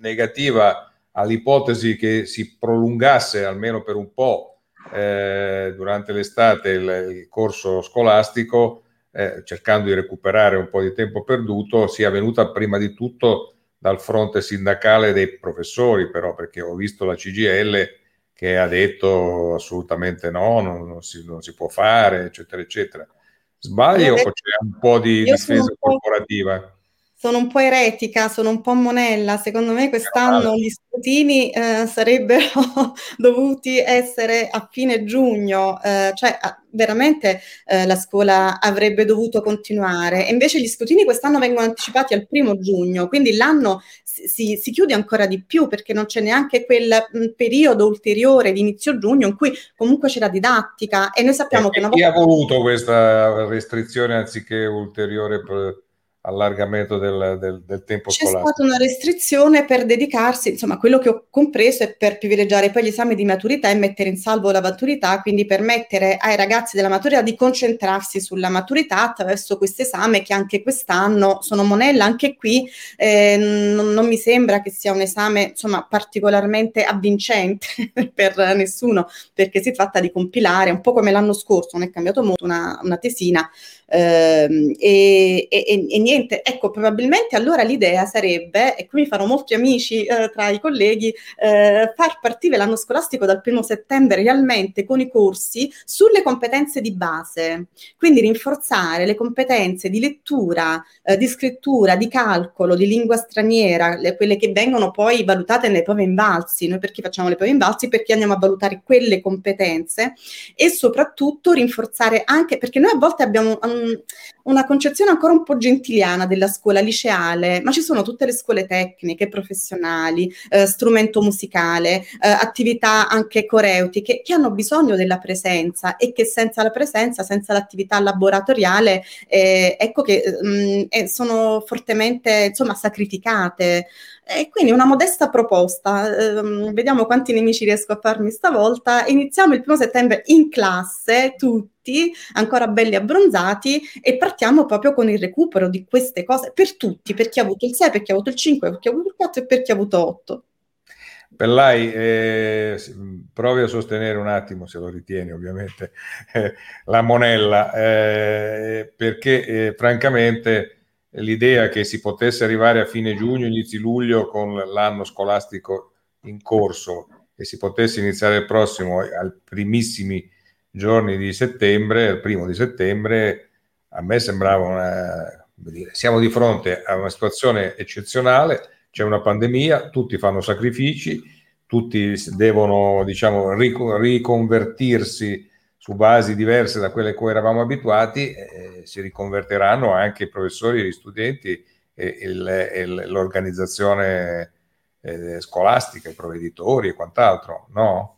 negativa 0.01 0.93
all'ipotesi 1.13 1.97
che 1.97 2.27
si 2.27 2.57
prolungasse 2.57 3.45
almeno 3.45 3.83
per 3.83 3.97
un 3.97 4.13
po' 4.13 4.61
eh, 4.93 5.75
durante 5.77 6.13
l'estate 6.13 6.71
il, 6.71 7.17
il 7.17 7.29
corso 7.29 7.83
scolastico, 7.83 8.85
eh, 9.11 9.43
cercando 9.45 9.89
di 9.89 9.95
recuperare 9.95 10.57
un 10.57 10.69
po' 10.71 10.81
di 10.81 10.93
tempo 10.93 11.25
perduto, 11.25 11.87
sia 11.87 12.11
venuta 12.11 12.51
prima 12.51 12.79
di 12.79 12.95
tutto 12.95 13.55
dal 13.77 14.01
fronte 14.01 14.43
sindacale 14.43 15.13
dei 15.13 15.39
professori, 15.39 16.11
però 16.11 16.35
perché 16.35 16.61
ho 16.61 16.75
visto 16.75 17.05
la 17.05 17.15
CGL 17.15 17.97
che 18.33 18.57
ha 18.57 18.69
detto 18.69 19.55
assolutamente 19.55 20.31
no, 20.31 20.61
non, 20.61 20.87
non, 20.87 21.03
si, 21.03 21.25
non 21.25 21.43
si, 21.43 21.55
può 21.55 21.69
fare, 21.69 22.27
eccetera, 22.27 22.63
eccetera. 22.63 23.07
Sbaglio 23.59 24.15
o 24.15 24.17
c'è 24.17 24.57
un 24.63 24.79
po' 24.79 25.01
di 25.01 25.25
difesa 25.25 25.75
corporativa? 25.77 26.78
Sono 27.21 27.39
un 27.39 27.49
po' 27.49 27.59
eretica, 27.59 28.29
sono 28.29 28.49
un 28.51 28.61
po' 28.61 28.75
monella. 28.75 29.39
Secondo 29.39 29.73
me 29.73 29.89
quest'anno 29.89 30.55
gli 30.55 30.71
scrutini 30.71 31.51
eh, 31.51 31.85
sarebbero 31.89 32.45
dovuti 33.19 33.79
essere 33.79 34.49
a 34.49 34.69
fine 34.71 35.03
giugno, 35.03 35.83
eh, 35.83 36.13
cioè 36.15 36.39
veramente 36.71 37.41
eh, 37.67 37.87
la 37.87 37.97
scuola 37.97 38.61
avrebbe 38.61 39.05
dovuto 39.05 39.43
continuare. 39.43 40.29
E 40.29 40.31
invece 40.31 40.61
gli 40.61 40.69
scrutini 40.69 41.03
quest'anno 41.03 41.41
vengono 41.41 41.67
anticipati 41.67 42.15
al 42.15 42.29
primo 42.29 42.57
giugno, 42.57 43.09
quindi 43.09 43.35
l'anno 43.35 43.83
si, 44.05 44.57
si 44.57 44.71
chiude 44.71 44.95
ancora 44.95 45.27
di 45.27 45.43
più 45.43 45.67
perché 45.67 45.93
non 45.93 46.07
c'è 46.07 46.21
neanche 46.21 46.65
quel 46.67 46.89
mh, 47.11 47.33
periodo 47.37 47.89
ulteriore 47.89 48.53
di 48.53 48.61
inizio 48.61 48.97
giugno 48.97 49.27
in 49.27 49.37
cui 49.37 49.53
comunque 49.77 50.09
c'è 50.09 50.21
la 50.21 50.29
didattica 50.29 51.11
e 51.11 51.25
noi 51.25 51.35
sappiamo 51.35 51.67
e 51.67 51.71
che 51.71 51.79
una 51.81 51.89
volta... 51.89 52.05
Chi 52.05 52.09
ha 52.09 52.17
voluto 52.17 52.61
questa 52.61 53.45
restrizione 53.49 54.15
anziché 54.15 54.67
ulteriore... 54.67 55.43
Per 55.43 55.87
allargamento 56.29 56.99
del, 56.99 57.39
del, 57.41 57.63
del 57.67 57.85
tempo 57.85 58.11
C'è 58.11 58.27
scolastico. 58.27 58.45
C'è 58.45 58.53
stata 58.53 58.63
una 58.63 58.77
restrizione 58.77 59.65
per 59.65 59.85
dedicarsi, 59.87 60.51
insomma, 60.51 60.79
quello 60.79 60.99
che 60.99 61.09
ho 61.09 61.27
compreso 61.31 61.83
è 61.83 61.95
per 61.95 62.19
privilegiare 62.19 62.71
poi 62.71 62.85
gli 62.85 62.89
esami 62.89 63.15
di 63.15 63.25
maturità 63.25 63.71
e 63.71 63.75
mettere 63.75 64.11
in 64.11 64.17
salvo 64.17 64.51
la 64.51 64.61
maturità, 64.61 65.21
quindi 65.21 65.47
permettere 65.47 66.17
ai 66.21 66.37
ragazzi 66.37 66.77
della 66.77 66.89
maturità 66.89 67.23
di 67.23 67.35
concentrarsi 67.35 68.21
sulla 68.21 68.51
maturità 68.51 69.03
attraverso 69.03 69.57
questo 69.57 69.83
esame 69.83 70.23
che 70.23 70.35
anche 70.35 70.63
quest'anno 70.63 71.39
sono 71.41 71.65
monella, 71.65 72.05
anche 72.05 72.37
qui 72.37 72.69
eh, 72.97 73.37
non, 73.39 73.93
non, 73.93 74.07
mi 74.07 74.17
sembra 74.17 74.61
che 74.61 74.71
sia 74.71 74.93
un 74.93 75.01
esame, 75.01 75.43
insomma, 75.51 75.87
particolarmente 75.89 76.85
avvincente 76.85 77.67
per 78.15 78.37
nessuno, 78.55 79.09
perché 79.33 79.63
si 79.63 79.73
tratta 79.73 80.01
di 80.01 80.13
compilare, 80.13 80.71
un 80.71 80.81
po' 80.81 80.93
come 80.93 81.11
l'anno 81.11 81.33
scorso, 81.33 81.79
non 81.79 81.87
è 81.87 81.91
cambiato 81.91 82.23
molto, 82.23 82.45
una, 82.45 82.79
una 82.83 82.99
tesina 82.99 83.49
eh, 83.91 84.75
e, 84.79 85.47
e, 85.49 85.87
e, 85.89 85.99
niente, 85.99 86.18
ecco, 86.27 86.71
probabilmente 86.71 87.37
allora 87.37 87.63
l'idea 87.63 88.05
sarebbe, 88.07 88.77
e 88.77 88.87
qui 88.87 89.03
mi 89.03 89.07
farò 89.07 89.27
molti 89.27 89.55
amici 89.55 90.05
eh, 90.05 90.31
tra 90.33 90.49
i 90.49 90.61
colleghi, 90.61 91.15
eh, 91.39 91.93
far 91.95 92.19
partire 92.21 92.57
l'anno 92.57 92.77
scolastico 92.77 93.27
dal 93.27 93.41
primo 93.41 93.63
settembre 93.63 94.23
realmente 94.23 94.85
con 94.85 95.01
i 95.01 95.09
corsi 95.09 95.71
sulle 95.85 96.23
competenze 96.23 96.81
di 96.81 96.93
base, 96.93 97.67
quindi 97.97 98.21
rinforzare 98.21 99.07
le 99.07 99.15
competenze 99.15 99.89
di 99.89 100.01
lettura, 100.01 100.83
eh, 101.03 101.17
di 101.17 101.27
scrittura, 101.27 101.97
di 101.97 102.09
calcolo, 102.09 102.75
di 102.75 102.87
lingua 102.87 103.17
straniera, 103.17 103.97
le, 103.97 104.17
quelle 104.17 104.37
che 104.37 104.53
vengono 104.53 104.91
poi 104.91 105.25
valutate 105.25 105.69
nelle 105.69 105.83
prove 105.83 106.03
invalsi. 106.03 106.69
Noi 106.69 106.79
perché 106.79 107.03
facciamo 107.03 107.29
le 107.29 107.37
prove 107.37 107.51
invalsi? 107.51 107.89
Perché 107.89 108.13
andiamo 108.13 108.35
a 108.35 108.39
valutare 108.39 108.83
quelle 108.85 109.21
competenze 109.21 110.15
e 110.55 110.71
soprattutto 110.71 111.53
rinforzare 111.53 112.23
anche, 112.25 112.59
perché 112.59 112.79
noi 112.79 112.93
a 112.93 112.99
volte 112.99 113.23
abbiamo 113.23 113.59
um, 113.63 114.03
una 114.45 114.67
concezione 114.67 115.11
ancora 115.11 115.33
un 115.33 115.43
po' 115.43 115.57
gentiliana 115.99 116.27
della 116.27 116.47
scuola 116.47 116.81
liceale, 116.81 117.61
ma 117.63 117.73
ci 117.73 117.81
sono 117.81 118.03
tutte 118.03 118.25
le 118.25 118.33
scuole 118.33 118.67
tecniche, 118.67 119.29
professionali, 119.29 120.33
eh, 120.49 120.67
strumento 120.67 121.21
musicale, 121.21 122.03
eh, 122.21 122.29
attività 122.29 123.09
anche 123.09 123.47
coreutiche 123.47 124.23
che 124.23 124.33
hanno 124.33 124.51
bisogno 124.51 124.95
della 124.97 125.19
presenza 125.19 125.97
e 125.97 126.13
che 126.13 126.25
senza 126.25 126.63
la 126.63 126.71
presenza, 126.71 127.23
senza 127.23 127.53
l'attività 127.53 127.99
laboratoriale, 128.01 129.03
eh, 129.27 129.77
ecco 129.79 130.03
che 130.03 130.23
mh, 130.41 130.49
mm, 130.49 130.83
eh, 130.89 131.09
sono 131.09 131.63
fortemente 131.67 132.47
insomma 132.49 132.75
sacrificate. 132.75 133.87
E 134.31 134.51
quindi 134.51 134.73
una 134.73 134.85
modesta 134.85 135.31
proposta, 135.31 136.15
ehm, 136.15 136.75
vediamo 136.75 137.07
quanti 137.07 137.33
nemici 137.33 137.65
riesco 137.65 137.93
a 137.93 137.99
farmi 137.99 138.31
stavolta. 138.31 139.07
Iniziamo 139.07 139.55
il 139.55 139.63
primo 139.63 139.79
settembre 139.79 140.21
in 140.27 140.51
classe, 140.51 141.35
tutti, 141.39 142.13
ancora 142.35 142.69
belli 142.69 142.95
abbronzati, 142.95 143.81
e 144.03 144.19
partiamo 144.19 144.67
proprio 144.67 144.93
con 144.93 145.09
il 145.09 145.19
recupero 145.19 145.71
di 145.71 145.87
queste 145.89 146.25
cose 146.25 146.53
per 146.53 146.77
tutti, 146.77 147.15
per 147.15 147.31
chi 147.31 147.41
ha 147.41 147.43
avuto 147.43 147.65
il 147.65 147.75
6, 147.75 147.91
per 147.91 148.03
chi 148.03 148.11
ha 148.11 148.15
avuto 148.15 148.29
il 148.29 148.37
5, 148.37 148.69
per 148.69 148.79
chi 148.81 148.89
ha 148.89 148.91
avuto 148.91 149.09
il 149.09 149.15
4 149.17 149.43
e 149.43 149.47
per 149.47 149.63
chi 149.63 149.71
ha 149.71 149.75
avuto 149.75 150.07
8. 150.07 150.43
Pellai, 151.35 151.91
eh, 151.91 152.79
provi 153.33 153.63
a 153.63 153.67
sostenere 153.67 154.19
un 154.19 154.29
attimo, 154.29 154.67
se 154.67 154.79
lo 154.79 154.89
ritieni 154.89 155.33
ovviamente, 155.33 155.93
eh, 156.35 156.53
la 156.85 157.01
monella, 157.01 157.73
eh, 157.73 158.93
perché 158.95 159.47
eh, 159.47 159.75
francamente 159.75 160.78
l'idea 161.21 161.69
che 161.69 161.85
si 161.85 162.01
potesse 162.01 162.45
arrivare 162.45 162.81
a 162.81 162.87
fine 162.87 163.15
giugno, 163.15 163.47
inizi 163.47 163.79
luglio 163.79 164.29
con 164.29 164.55
l'anno 164.55 165.05
scolastico 165.05 165.93
in 166.23 166.43
corso 166.43 167.09
e 167.35 167.45
si 167.45 167.57
potesse 167.57 168.01
iniziare 168.01 168.37
il 168.37 168.45
prossimo 168.47 169.01
ai 169.01 169.33
primissimi 169.45 170.29
giorni 170.71 171.17
di 171.17 171.33
settembre, 171.33 172.09
al 172.09 172.21
primo 172.21 172.47
di 172.47 172.55
settembre, 172.55 173.51
a 173.91 174.03
me 174.03 174.19
sembrava 174.19 174.67
una, 174.67 175.49
dire, 175.55 175.91
siamo 175.95 176.19
di 176.19 176.29
fronte 176.29 176.83
a 176.83 176.97
una 176.97 177.11
situazione 177.11 177.77
eccezionale, 177.77 178.87
c'è 178.91 179.03
una 179.05 179.21
pandemia, 179.21 179.91
tutti 179.91 180.19
fanno 180.19 180.41
sacrifici, 180.41 181.23
tutti 181.67 182.15
devono 182.35 183.05
diciamo 183.05 183.55
riconvertirsi 183.55 185.48
su 185.89 185.95
basi 185.95 186.37
diverse 186.37 186.81
da 186.81 186.91
quelle 186.91 187.11
a 187.11 187.15
cui 187.15 187.31
eravamo 187.31 187.63
abituati, 187.63 188.35
eh, 188.35 188.83
si 188.85 189.01
riconverteranno 189.01 189.91
anche 189.91 190.25
i 190.25 190.29
professori, 190.29 190.83
gli 190.83 190.93
studenti 190.93 191.65
e, 191.95 192.19
il, 192.21 192.47
e 192.47 192.85
l'organizzazione 192.85 194.53
eh, 195.01 195.41
scolastica, 195.41 196.11
i 196.11 196.15
provveditori 196.15 196.89
e 196.89 196.93
quant'altro, 196.93 197.69
no? 197.73 198.17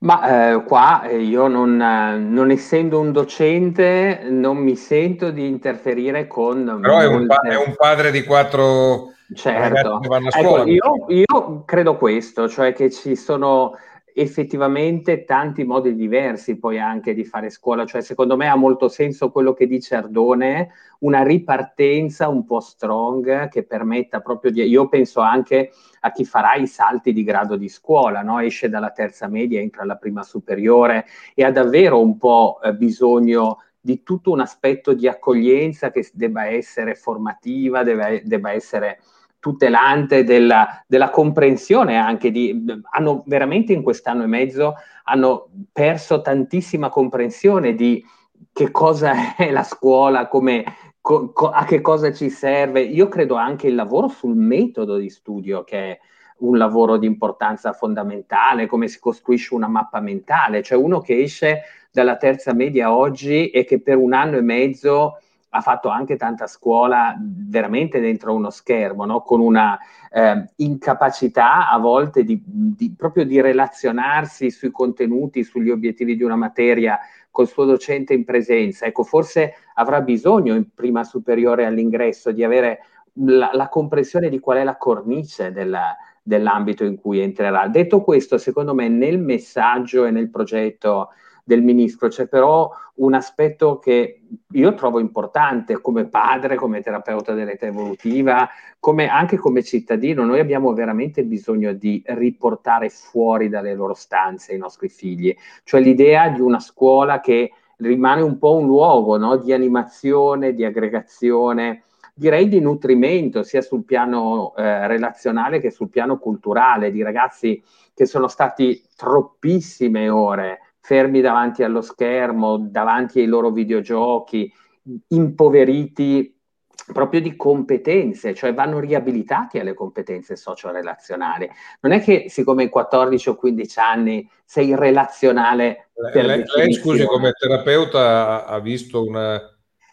Ma 0.00 0.52
eh, 0.52 0.64
qua 0.64 1.08
eh, 1.08 1.16
io 1.16 1.46
non, 1.46 1.76
non, 1.76 2.50
essendo 2.50 3.00
un 3.00 3.10
docente 3.10 4.26
non 4.28 4.58
mi 4.58 4.76
sento 4.76 5.30
di 5.30 5.46
interferire 5.46 6.26
con... 6.26 6.78
Però 6.82 6.98
è 6.98 7.06
un, 7.06 7.26
pa- 7.26 7.40
è 7.40 7.56
un 7.56 7.74
padre 7.74 8.10
di 8.10 8.22
quattro 8.22 9.14
certo. 9.32 10.02
ecco, 10.02 10.30
scuola. 10.30 10.62
Ecco, 10.62 10.70
io, 10.70 11.06
io, 11.08 11.62
credo 11.64 11.96
questo, 11.96 12.50
cioè 12.50 12.74
che 12.74 12.90
ci 12.90 13.16
sono 13.16 13.78
effettivamente 14.18 15.24
tanti 15.24 15.62
modi 15.62 15.94
diversi 15.94 16.58
poi 16.58 16.78
anche 16.78 17.12
di 17.12 17.22
fare 17.22 17.50
scuola, 17.50 17.84
cioè 17.84 18.00
secondo 18.00 18.34
me 18.34 18.48
ha 18.48 18.56
molto 18.56 18.88
senso 18.88 19.30
quello 19.30 19.52
che 19.52 19.66
dice 19.66 19.94
Ardone, 19.94 20.70
una 21.00 21.22
ripartenza 21.22 22.26
un 22.26 22.46
po' 22.46 22.60
strong 22.60 23.50
che 23.50 23.64
permetta 23.64 24.20
proprio 24.20 24.50
di... 24.50 24.62
Io 24.62 24.88
penso 24.88 25.20
anche 25.20 25.70
a 26.00 26.12
chi 26.12 26.24
farà 26.24 26.54
i 26.54 26.66
salti 26.66 27.12
di 27.12 27.24
grado 27.24 27.56
di 27.56 27.68
scuola, 27.68 28.22
no? 28.22 28.40
esce 28.40 28.70
dalla 28.70 28.90
terza 28.90 29.28
media, 29.28 29.60
entra 29.60 29.82
alla 29.82 29.96
prima 29.96 30.22
superiore 30.22 31.04
e 31.34 31.44
ha 31.44 31.50
davvero 31.50 32.00
un 32.00 32.16
po' 32.16 32.58
eh, 32.62 32.72
bisogno 32.72 33.58
di 33.78 34.02
tutto 34.02 34.30
un 34.30 34.40
aspetto 34.40 34.94
di 34.94 35.06
accoglienza 35.06 35.90
che 35.90 36.08
debba 36.14 36.46
essere 36.46 36.94
formativa, 36.94 37.82
debba, 37.82 38.18
debba 38.22 38.50
essere 38.50 38.98
tutelante 39.46 40.24
della, 40.24 40.82
della 40.88 41.10
comprensione 41.10 41.96
anche 41.96 42.32
di, 42.32 42.64
hanno 42.90 43.22
veramente 43.26 43.72
in 43.72 43.84
quest'anno 43.84 44.24
e 44.24 44.26
mezzo 44.26 44.74
hanno 45.04 45.50
perso 45.72 46.20
tantissima 46.20 46.88
comprensione 46.88 47.76
di 47.76 48.04
che 48.52 48.72
cosa 48.72 49.36
è 49.36 49.52
la 49.52 49.62
scuola, 49.62 50.26
come, 50.26 50.64
co, 51.00 51.30
co, 51.30 51.50
a 51.50 51.64
che 51.64 51.80
cosa 51.80 52.12
ci 52.12 52.28
serve. 52.28 52.80
Io 52.80 53.06
credo 53.06 53.36
anche 53.36 53.68
il 53.68 53.76
lavoro 53.76 54.08
sul 54.08 54.34
metodo 54.34 54.96
di 54.96 55.10
studio 55.10 55.62
che 55.62 55.78
è 55.92 55.98
un 56.38 56.58
lavoro 56.58 56.96
di 56.96 57.06
importanza 57.06 57.72
fondamentale, 57.72 58.66
come 58.66 58.88
si 58.88 58.98
costruisce 58.98 59.54
una 59.54 59.68
mappa 59.68 60.00
mentale, 60.00 60.60
cioè 60.64 60.76
uno 60.76 60.98
che 60.98 61.22
esce 61.22 61.62
dalla 61.92 62.16
terza 62.16 62.52
media 62.52 62.92
oggi 62.92 63.50
e 63.50 63.64
che 63.64 63.80
per 63.80 63.96
un 63.96 64.12
anno 64.12 64.38
e 64.38 64.42
mezzo 64.42 65.18
ha 65.56 65.60
fatto 65.62 65.88
anche 65.88 66.16
tanta 66.16 66.46
scuola 66.46 67.16
veramente 67.18 67.98
dentro 67.98 68.34
uno 68.34 68.50
schermo, 68.50 69.06
no? 69.06 69.22
con 69.22 69.40
una 69.40 69.78
eh, 70.12 70.50
incapacità 70.56 71.70
a 71.70 71.78
volte 71.78 72.24
di, 72.24 72.42
di, 72.44 72.94
proprio 72.96 73.24
di 73.24 73.40
relazionarsi 73.40 74.50
sui 74.50 74.70
contenuti, 74.70 75.44
sugli 75.44 75.70
obiettivi 75.70 76.14
di 76.14 76.22
una 76.22 76.36
materia 76.36 76.98
col 77.30 77.48
suo 77.48 77.64
docente 77.64 78.12
in 78.12 78.24
presenza. 78.24 78.84
Ecco, 78.84 79.02
forse 79.02 79.54
avrà 79.74 80.02
bisogno 80.02 80.54
in 80.54 80.74
prima 80.74 81.04
superiore 81.04 81.64
all'ingresso 81.64 82.32
di 82.32 82.44
avere 82.44 82.80
la, 83.14 83.50
la 83.54 83.68
comprensione 83.68 84.28
di 84.28 84.38
qual 84.38 84.58
è 84.58 84.64
la 84.64 84.76
cornice 84.76 85.52
della, 85.52 85.96
dell'ambito 86.22 86.84
in 86.84 86.96
cui 86.96 87.20
entrerà. 87.20 87.66
Detto 87.68 88.02
questo, 88.02 88.36
secondo 88.36 88.74
me 88.74 88.88
nel 88.88 89.18
messaggio 89.18 90.04
e 90.04 90.10
nel 90.10 90.28
progetto 90.28 91.10
del 91.46 91.62
ministro, 91.62 92.08
c'è 92.08 92.26
però 92.26 92.68
un 92.94 93.14
aspetto 93.14 93.78
che 93.78 94.22
io 94.50 94.74
trovo 94.74 94.98
importante 94.98 95.80
come 95.80 96.06
padre, 96.06 96.56
come 96.56 96.80
terapeuta 96.80 97.34
dell'età 97.34 97.66
evolutiva, 97.66 98.48
come, 98.80 99.06
anche 99.06 99.36
come 99.36 99.62
cittadino, 99.62 100.24
noi 100.24 100.40
abbiamo 100.40 100.72
veramente 100.72 101.22
bisogno 101.22 101.72
di 101.72 102.02
riportare 102.04 102.88
fuori 102.88 103.48
dalle 103.48 103.76
loro 103.76 103.94
stanze 103.94 104.54
i 104.54 104.58
nostri 104.58 104.88
figli, 104.88 105.32
cioè 105.62 105.80
l'idea 105.80 106.30
di 106.30 106.40
una 106.40 106.58
scuola 106.58 107.20
che 107.20 107.52
rimane 107.76 108.22
un 108.22 108.38
po' 108.38 108.56
un 108.56 108.66
luogo 108.66 109.16
no? 109.16 109.36
di 109.36 109.52
animazione, 109.52 110.52
di 110.52 110.64
aggregazione, 110.64 111.84
direi 112.12 112.48
di 112.48 112.58
nutrimento 112.58 113.44
sia 113.44 113.62
sul 113.62 113.84
piano 113.84 114.52
eh, 114.56 114.88
relazionale 114.88 115.60
che 115.60 115.70
sul 115.70 115.90
piano 115.90 116.18
culturale, 116.18 116.90
di 116.90 117.02
ragazzi 117.04 117.62
che 117.94 118.04
sono 118.04 118.26
stati 118.26 118.82
troppissime 118.96 120.08
ore 120.08 120.58
fermi 120.86 121.20
davanti 121.20 121.64
allo 121.64 121.80
schermo, 121.80 122.58
davanti 122.58 123.18
ai 123.18 123.26
loro 123.26 123.50
videogiochi, 123.50 124.48
impoveriti 125.08 126.32
proprio 126.92 127.20
di 127.20 127.34
competenze, 127.34 128.34
cioè 128.34 128.54
vanno 128.54 128.78
riabilitati 128.78 129.58
alle 129.58 129.74
competenze 129.74 130.36
socio-relazionali. 130.36 131.50
Non 131.80 131.90
è 131.90 132.00
che 132.00 132.26
siccome 132.28 132.62
hai 132.62 132.68
14 132.68 133.30
o 133.30 133.34
15 133.34 133.78
anni 133.80 134.30
sei 134.44 134.76
relazionale. 134.76 135.88
Lei, 136.14 136.44
lei, 136.54 136.72
scusi, 136.74 137.04
come 137.04 137.32
terapeuta 137.32 138.46
ha 138.46 138.60
visto 138.60 139.04
una 139.04 139.34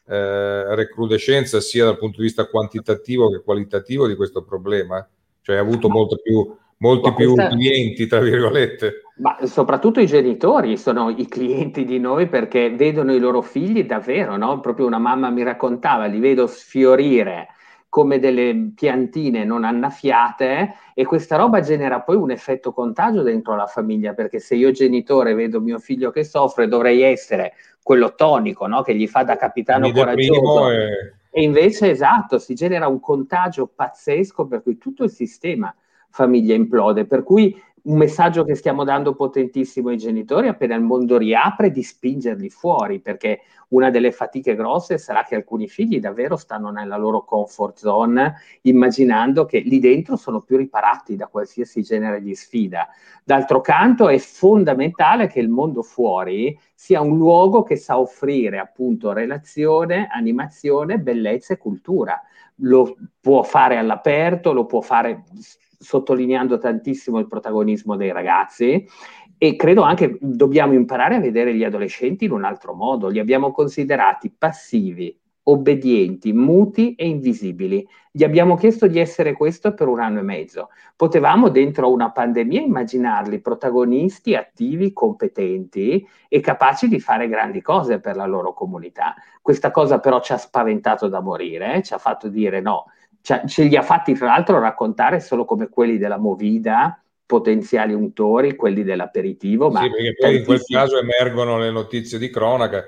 eh, 0.05 0.75
recrudescenza 0.75 1.59
sia 1.59 1.85
dal 1.85 1.97
punto 1.97 2.17
di 2.17 2.25
vista 2.25 2.45
quantitativo 2.45 3.31
che 3.31 3.41
qualitativo 3.41 4.05
di 4.05 4.15
questo 4.15 4.43
problema? 4.43 5.03
Cioè 5.41 5.55
ha 5.55 5.61
avuto 5.61 5.89
molto 5.89 6.17
più 6.17 6.55
molti 6.83 7.09
Ma 7.09 7.15
più 7.15 7.33
questa... 7.33 7.55
clienti, 7.55 8.07
tra 8.07 8.19
virgolette. 8.19 9.01
Ma 9.15 9.37
soprattutto 9.45 10.01
i 10.01 10.05
genitori 10.05 10.75
sono 10.75 11.09
i 11.09 11.27
clienti 11.27 11.85
di 11.85 11.97
noi 11.97 12.27
perché 12.27 12.69
vedono 12.71 13.13
i 13.13 13.19
loro 13.19 13.41
figli 13.41 13.85
davvero, 13.85 14.35
no? 14.35 14.59
Proprio 14.59 14.85
una 14.85 14.97
mamma 14.97 15.29
mi 15.29 15.43
raccontava, 15.43 16.05
li 16.05 16.19
vedo 16.19 16.45
sfiorire 16.45 17.47
come 17.87 18.17
delle 18.17 18.71
piantine 18.75 19.45
non 19.45 19.63
annaffiate 19.63 20.73
e 20.95 21.05
questa 21.05 21.35
roba 21.35 21.61
genera 21.61 22.01
poi 22.01 22.15
un 22.15 22.31
effetto 22.31 22.73
contagio 22.73 23.21
dentro 23.21 23.55
la 23.55 23.67
famiglia 23.67 24.13
perché 24.13 24.39
se 24.39 24.55
io 24.55 24.71
genitore 24.71 25.35
vedo 25.35 25.61
mio 25.61 25.77
figlio 25.77 26.09
che 26.09 26.23
soffre 26.23 26.67
dovrei 26.67 27.03
essere 27.03 27.53
quello 27.83 28.15
tonico 28.15 28.65
no? 28.65 28.81
che 28.81 28.95
gli 28.95 29.05
fa 29.05 29.21
da 29.21 29.35
capitano 29.35 29.85
Mi 29.85 29.93
coraggioso 29.93 30.71
e... 30.71 31.13
e 31.29 31.43
invece 31.43 31.91
esatto 31.91 32.39
si 32.39 32.55
genera 32.55 32.87
un 32.87 32.99
contagio 32.99 33.67
pazzesco 33.67 34.47
per 34.47 34.63
cui 34.63 34.79
tutto 34.79 35.03
il 35.03 35.11
sistema 35.11 35.71
famiglia 36.13 36.53
implode. 36.53 37.05
Per 37.05 37.23
cui 37.23 37.59
un 37.83 37.97
messaggio 37.97 38.45
che 38.45 38.55
stiamo 38.55 38.85
dando 38.85 39.13
potentissimo 39.13 39.89
ai 39.89 39.97
genitori 39.97 40.47
appena 40.47 40.75
il 40.75 40.83
mondo 40.83 41.17
riapre 41.17 41.69
di 41.69 41.83
spingerli 41.83 42.49
fuori, 42.49 42.99
perché 42.99 43.41
una 43.69 43.89
delle 43.89 44.11
fatiche 44.11 44.55
grosse 44.55 44.97
sarà 44.97 45.23
che 45.23 45.35
alcuni 45.35 45.67
figli 45.67 45.99
davvero 45.99 46.37
stanno 46.37 46.69
nella 46.69 46.95
loro 46.95 47.25
comfort 47.25 47.77
zone, 47.79 48.35
immaginando 48.61 49.45
che 49.45 49.59
lì 49.59 49.79
dentro 49.79 50.15
sono 50.15 50.41
più 50.41 50.55
riparati 50.55 51.15
da 51.15 51.27
qualsiasi 51.27 51.81
genere 51.81 52.21
di 52.21 52.35
sfida. 52.35 52.87
D'altro 53.23 53.59
canto 53.59 54.07
è 54.07 54.17
fondamentale 54.19 55.27
che 55.27 55.39
il 55.39 55.49
mondo 55.49 55.81
fuori 55.81 56.57
sia 56.75 57.01
un 57.01 57.17
luogo 57.17 57.63
che 57.63 57.75
sa 57.75 57.99
offrire 57.99 58.59
appunto 58.59 59.11
relazione, 59.11 60.07
animazione, 60.09 60.99
bellezza 60.99 61.53
e 61.53 61.57
cultura. 61.57 62.21
Lo 62.57 62.95
può 63.19 63.41
fare 63.41 63.77
all'aperto, 63.77 64.53
lo 64.53 64.65
può 64.65 64.79
fare 64.79 65.23
sottolineando 65.83 66.57
tantissimo 66.57 67.19
il 67.19 67.27
protagonismo 67.27 67.95
dei 67.95 68.11
ragazzi 68.11 68.87
e 69.37 69.55
credo 69.57 69.81
anche 69.81 70.17
dobbiamo 70.21 70.73
imparare 70.73 71.15
a 71.15 71.19
vedere 71.19 71.53
gli 71.53 71.63
adolescenti 71.63 72.25
in 72.25 72.31
un 72.31 72.45
altro 72.45 72.73
modo. 72.73 73.09
Li 73.09 73.19
abbiamo 73.19 73.51
considerati 73.51 74.33
passivi, 74.35 75.15
obbedienti, 75.43 76.31
muti 76.31 76.95
e 76.95 77.07
invisibili. 77.07 77.85
Gli 78.09 78.23
abbiamo 78.23 78.55
chiesto 78.55 78.87
di 78.87 78.99
essere 78.99 79.33
questo 79.33 79.73
per 79.73 79.87
un 79.87 79.99
anno 79.99 80.19
e 80.19 80.23
mezzo. 80.23 80.69
Potevamo 80.95 81.49
dentro 81.49 81.91
una 81.91 82.11
pandemia 82.11 82.61
immaginarli 82.61 83.41
protagonisti, 83.41 84.35
attivi, 84.35 84.93
competenti 84.93 86.07
e 86.29 86.39
capaci 86.39 86.87
di 86.87 86.99
fare 86.99 87.27
grandi 87.27 87.61
cose 87.61 87.99
per 87.99 88.15
la 88.15 88.25
loro 88.25 88.53
comunità. 88.53 89.15
Questa 89.41 89.71
cosa 89.71 89.99
però 89.99 90.21
ci 90.21 90.31
ha 90.31 90.37
spaventato 90.37 91.09
da 91.09 91.19
morire, 91.19 91.75
eh? 91.75 91.83
ci 91.83 91.93
ha 91.93 91.97
fatto 91.97 92.29
dire 92.29 92.61
no, 92.61 92.85
cioè, 93.23 93.43
ce 93.47 93.63
li 93.63 93.77
ha 93.77 93.81
fatti 93.81 94.13
tra 94.13 94.27
l'altro 94.27 94.59
raccontare 94.59 95.21
solo 95.21 95.45
come 95.45 95.69
quelli 95.69 95.97
della 95.97 96.17
Movida, 96.17 97.01
potenziali 97.25 97.93
untori, 97.93 98.57
quelli 98.57 98.83
dell'aperitivo. 98.83 99.69
Ma 99.71 99.83
sì, 99.83 99.89
perché 99.91 100.13
poi 100.19 100.37
in 100.39 100.43
quel 100.43 100.61
caso 100.61 100.99
emergono 100.99 101.57
le 101.57 101.71
notizie 101.71 102.17
di 102.17 102.29
cronaca, 102.29 102.85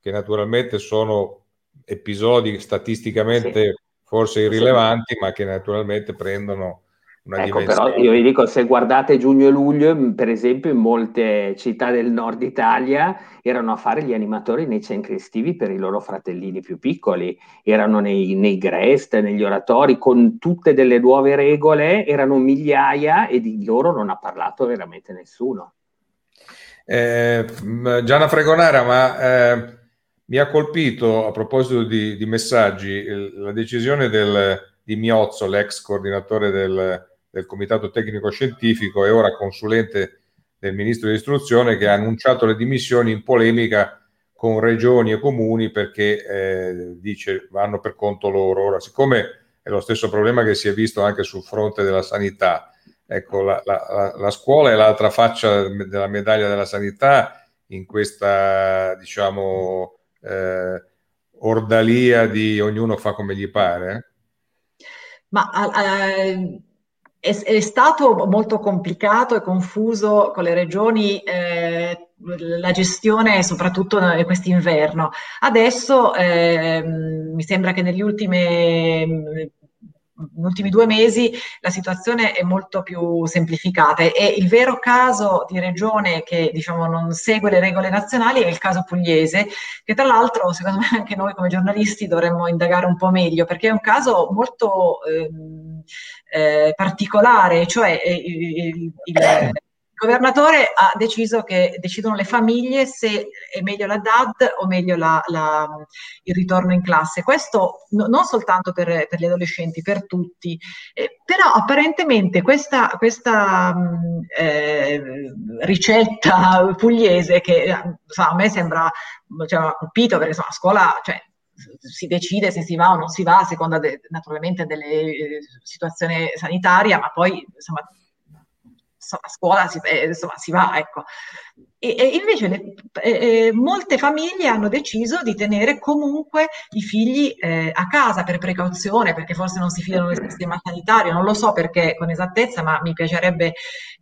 che 0.00 0.10
naturalmente 0.10 0.78
sono 0.78 1.44
episodi 1.84 2.58
statisticamente 2.58 3.62
sì. 3.62 3.74
forse 4.02 4.40
irrilevanti, 4.40 5.14
sì. 5.14 5.20
ma 5.20 5.30
che 5.30 5.44
naturalmente 5.44 6.14
prendono 6.14 6.80
una 7.26 7.44
ecco, 7.44 7.58
dimensione. 7.58 7.90
però 7.90 8.02
io 8.02 8.12
vi 8.12 8.22
dico, 8.22 8.46
se 8.46 8.64
guardate 8.64 9.18
giugno 9.18 9.48
e 9.48 9.50
luglio, 9.50 10.14
per 10.14 10.28
esempio, 10.28 10.70
in 10.70 10.76
molte 10.76 11.56
città 11.56 11.90
del 11.90 12.10
nord 12.10 12.42
Italia 12.42 13.16
erano 13.42 13.72
a 13.72 13.76
fare 13.76 14.04
gli 14.04 14.14
animatori 14.14 14.66
nei 14.66 14.80
centri 14.80 15.16
estivi 15.16 15.56
per 15.56 15.70
i 15.70 15.76
loro 15.76 15.98
fratellini 15.98 16.60
più 16.60 16.78
piccoli, 16.78 17.36
erano 17.64 17.98
nei, 17.98 18.34
nei 18.34 18.58
Grest, 18.58 19.18
negli 19.18 19.42
oratori, 19.42 19.98
con 19.98 20.38
tutte 20.38 20.72
delle 20.72 21.00
nuove 21.00 21.34
regole, 21.34 22.06
erano 22.06 22.36
migliaia 22.36 23.26
e 23.26 23.40
di 23.40 23.64
loro 23.64 23.92
non 23.92 24.08
ha 24.08 24.16
parlato 24.16 24.64
veramente 24.66 25.12
nessuno. 25.12 25.72
Eh, 26.84 27.44
Gianna 28.04 28.28
Fregonara, 28.28 28.84
ma 28.84 29.18
eh, 29.18 29.78
mi 30.26 30.38
ha 30.38 30.48
colpito 30.48 31.26
a 31.26 31.32
proposito 31.32 31.82
di, 31.82 32.16
di 32.16 32.26
messaggi 32.26 33.04
la 33.34 33.50
decisione 33.50 34.08
del, 34.08 34.60
di 34.84 34.94
Miozzo, 34.94 35.48
l'ex 35.48 35.80
coordinatore 35.80 36.52
del, 36.52 37.14
del 37.36 37.44
Comitato 37.44 37.90
Tecnico 37.90 38.30
Scientifico 38.30 39.04
e 39.04 39.10
ora 39.10 39.36
consulente 39.36 40.20
del 40.58 40.74
Ministro 40.74 41.08
dell'Istruzione, 41.08 41.76
che 41.76 41.86
ha 41.86 41.92
annunciato 41.92 42.46
le 42.46 42.56
dimissioni 42.56 43.12
in 43.12 43.22
polemica 43.22 44.00
con 44.32 44.58
regioni 44.58 45.12
e 45.12 45.20
comuni 45.20 45.70
perché 45.70 46.24
eh, 46.24 46.94
dice 46.98 47.46
vanno 47.50 47.78
per 47.78 47.94
conto 47.94 48.30
loro. 48.30 48.64
Ora, 48.64 48.80
siccome 48.80 49.58
è 49.60 49.68
lo 49.68 49.80
stesso 49.80 50.08
problema 50.08 50.44
che 50.44 50.54
si 50.54 50.68
è 50.68 50.72
visto 50.72 51.02
anche 51.02 51.24
sul 51.24 51.42
fronte 51.42 51.82
della 51.82 52.00
sanità, 52.00 52.70
ecco, 53.06 53.42
la, 53.42 53.60
la, 53.66 54.14
la 54.16 54.30
scuola 54.30 54.70
è 54.70 54.74
l'altra 54.74 55.10
faccia 55.10 55.68
della 55.68 56.06
medaglia 56.06 56.48
della 56.48 56.64
sanità 56.64 57.46
in 57.66 57.84
questa, 57.84 58.94
diciamo, 58.94 59.98
eh, 60.22 60.82
ordalia 61.40 62.26
di 62.28 62.60
ognuno 62.60 62.96
fa 62.96 63.12
come 63.12 63.36
gli 63.36 63.50
pare. 63.50 64.12
Ma 65.28 65.50
eh, 66.16 66.60
è, 67.26 67.36
è, 67.42 67.60
stato 67.60 68.26
molto 68.26 68.58
complicato 68.58 69.34
e 69.34 69.42
confuso 69.42 70.30
con 70.32 70.44
le 70.44 70.54
regioni 70.54 71.18
eh, 71.18 72.08
la 72.38 72.70
gestione 72.70 73.42
soprattutto 73.42 73.98
quest'inverno. 74.24 75.10
Adesso 75.40 76.14
eh, 76.14 76.82
mi 76.84 77.42
sembra 77.42 77.72
che 77.72 77.82
negli 77.82 78.00
ultimi 78.00 79.50
negli 80.16 80.44
ultimi 80.44 80.70
due 80.70 80.86
mesi 80.86 81.32
la 81.60 81.70
situazione 81.70 82.32
è 82.32 82.42
molto 82.42 82.82
più 82.82 83.26
semplificata 83.26 84.02
e 84.02 84.34
il 84.36 84.48
vero 84.48 84.78
caso 84.78 85.44
di 85.48 85.58
regione 85.58 86.22
che 86.22 86.50
diciamo, 86.52 86.86
non 86.86 87.12
segue 87.12 87.50
le 87.50 87.60
regole 87.60 87.90
nazionali 87.90 88.40
è 88.40 88.48
il 88.48 88.58
caso 88.58 88.84
pugliese, 88.86 89.46
che 89.84 89.94
tra 89.94 90.04
l'altro 90.04 90.52
secondo 90.52 90.78
me 90.78 90.88
anche 90.92 91.16
noi 91.16 91.34
come 91.34 91.48
giornalisti 91.48 92.06
dovremmo 92.06 92.48
indagare 92.48 92.86
un 92.86 92.96
po' 92.96 93.10
meglio 93.10 93.44
perché 93.44 93.68
è 93.68 93.72
un 93.72 93.80
caso 93.80 94.28
molto 94.32 95.02
ehm, 95.04 95.82
eh, 96.30 96.72
particolare, 96.74 97.66
cioè 97.66 98.00
eh, 98.04 98.14
il, 98.14 98.92
il 99.04 99.14
governatore 99.96 100.72
ha 100.74 100.92
deciso 100.96 101.42
che 101.42 101.76
decidono 101.80 102.14
le 102.14 102.24
famiglie 102.24 102.84
se 102.86 103.28
è 103.50 103.62
meglio 103.62 103.86
la 103.86 103.98
DAD 103.98 104.54
o 104.58 104.66
meglio 104.66 104.94
la, 104.94 105.22
la, 105.26 105.66
il 106.24 106.34
ritorno 106.34 106.72
in 106.74 106.82
classe. 106.82 107.22
Questo 107.22 107.86
no, 107.90 108.06
non 108.06 108.24
soltanto 108.24 108.72
per, 108.72 109.06
per, 109.08 109.18
gli 109.18 109.24
adolescenti, 109.24 109.80
per 109.80 110.06
tutti. 110.06 110.58
Eh, 110.92 111.20
però 111.24 111.50
apparentemente 111.50 112.42
questa, 112.42 112.88
questa 112.98 113.74
eh, 114.36 115.02
ricetta 115.60 116.74
pugliese 116.76 117.40
che 117.40 117.74
insomma, 118.04 118.30
a 118.30 118.34
me 118.34 118.50
sembra 118.50 118.90
cioè, 119.46 119.72
colpito 119.78 120.16
perché 120.16 120.28
insomma, 120.28 120.48
a 120.48 120.52
scuola 120.52 121.00
cioè, 121.02 121.18
si 121.80 122.06
decide 122.06 122.50
se 122.50 122.62
si 122.62 122.76
va 122.76 122.90
o 122.90 122.96
non 122.96 123.08
si 123.08 123.22
va 123.22 123.38
a 123.38 123.44
seconda 123.44 123.78
de, 123.78 124.00
naturalmente 124.10 124.66
delle 124.66 124.84
eh, 124.84 125.38
situazioni 125.62 126.30
sanitarie, 126.34 126.98
ma 126.98 127.10
poi 127.10 127.46
insomma 127.54 127.80
a 129.10 129.28
scuola 129.28 129.66
si, 129.68 129.78
eh, 129.82 130.06
insomma, 130.06 130.34
si 130.36 130.50
va, 130.50 130.72
ecco. 130.76 131.04
E, 131.78 131.94
e 131.96 132.16
invece 132.16 132.48
le, 132.48 132.74
eh, 133.02 133.52
molte 133.52 133.98
famiglie 133.98 134.48
hanno 134.48 134.68
deciso 134.68 135.22
di 135.22 135.34
tenere 135.34 135.78
comunque 135.78 136.48
i 136.70 136.80
figli 136.82 137.34
eh, 137.38 137.70
a 137.72 137.86
casa 137.86 138.24
per 138.24 138.38
precauzione, 138.38 139.14
perché 139.14 139.34
forse 139.34 139.58
non 139.58 139.70
si 139.70 139.82
fidano 139.82 140.08
del 140.08 140.20
sistema 140.22 140.58
sanitario, 140.62 141.12
non 141.12 141.24
lo 141.24 141.34
so 141.34 141.52
perché 141.52 141.94
con 141.96 142.10
esattezza, 142.10 142.62
ma 142.62 142.80
mi 142.82 142.92
piacerebbe 142.92 143.52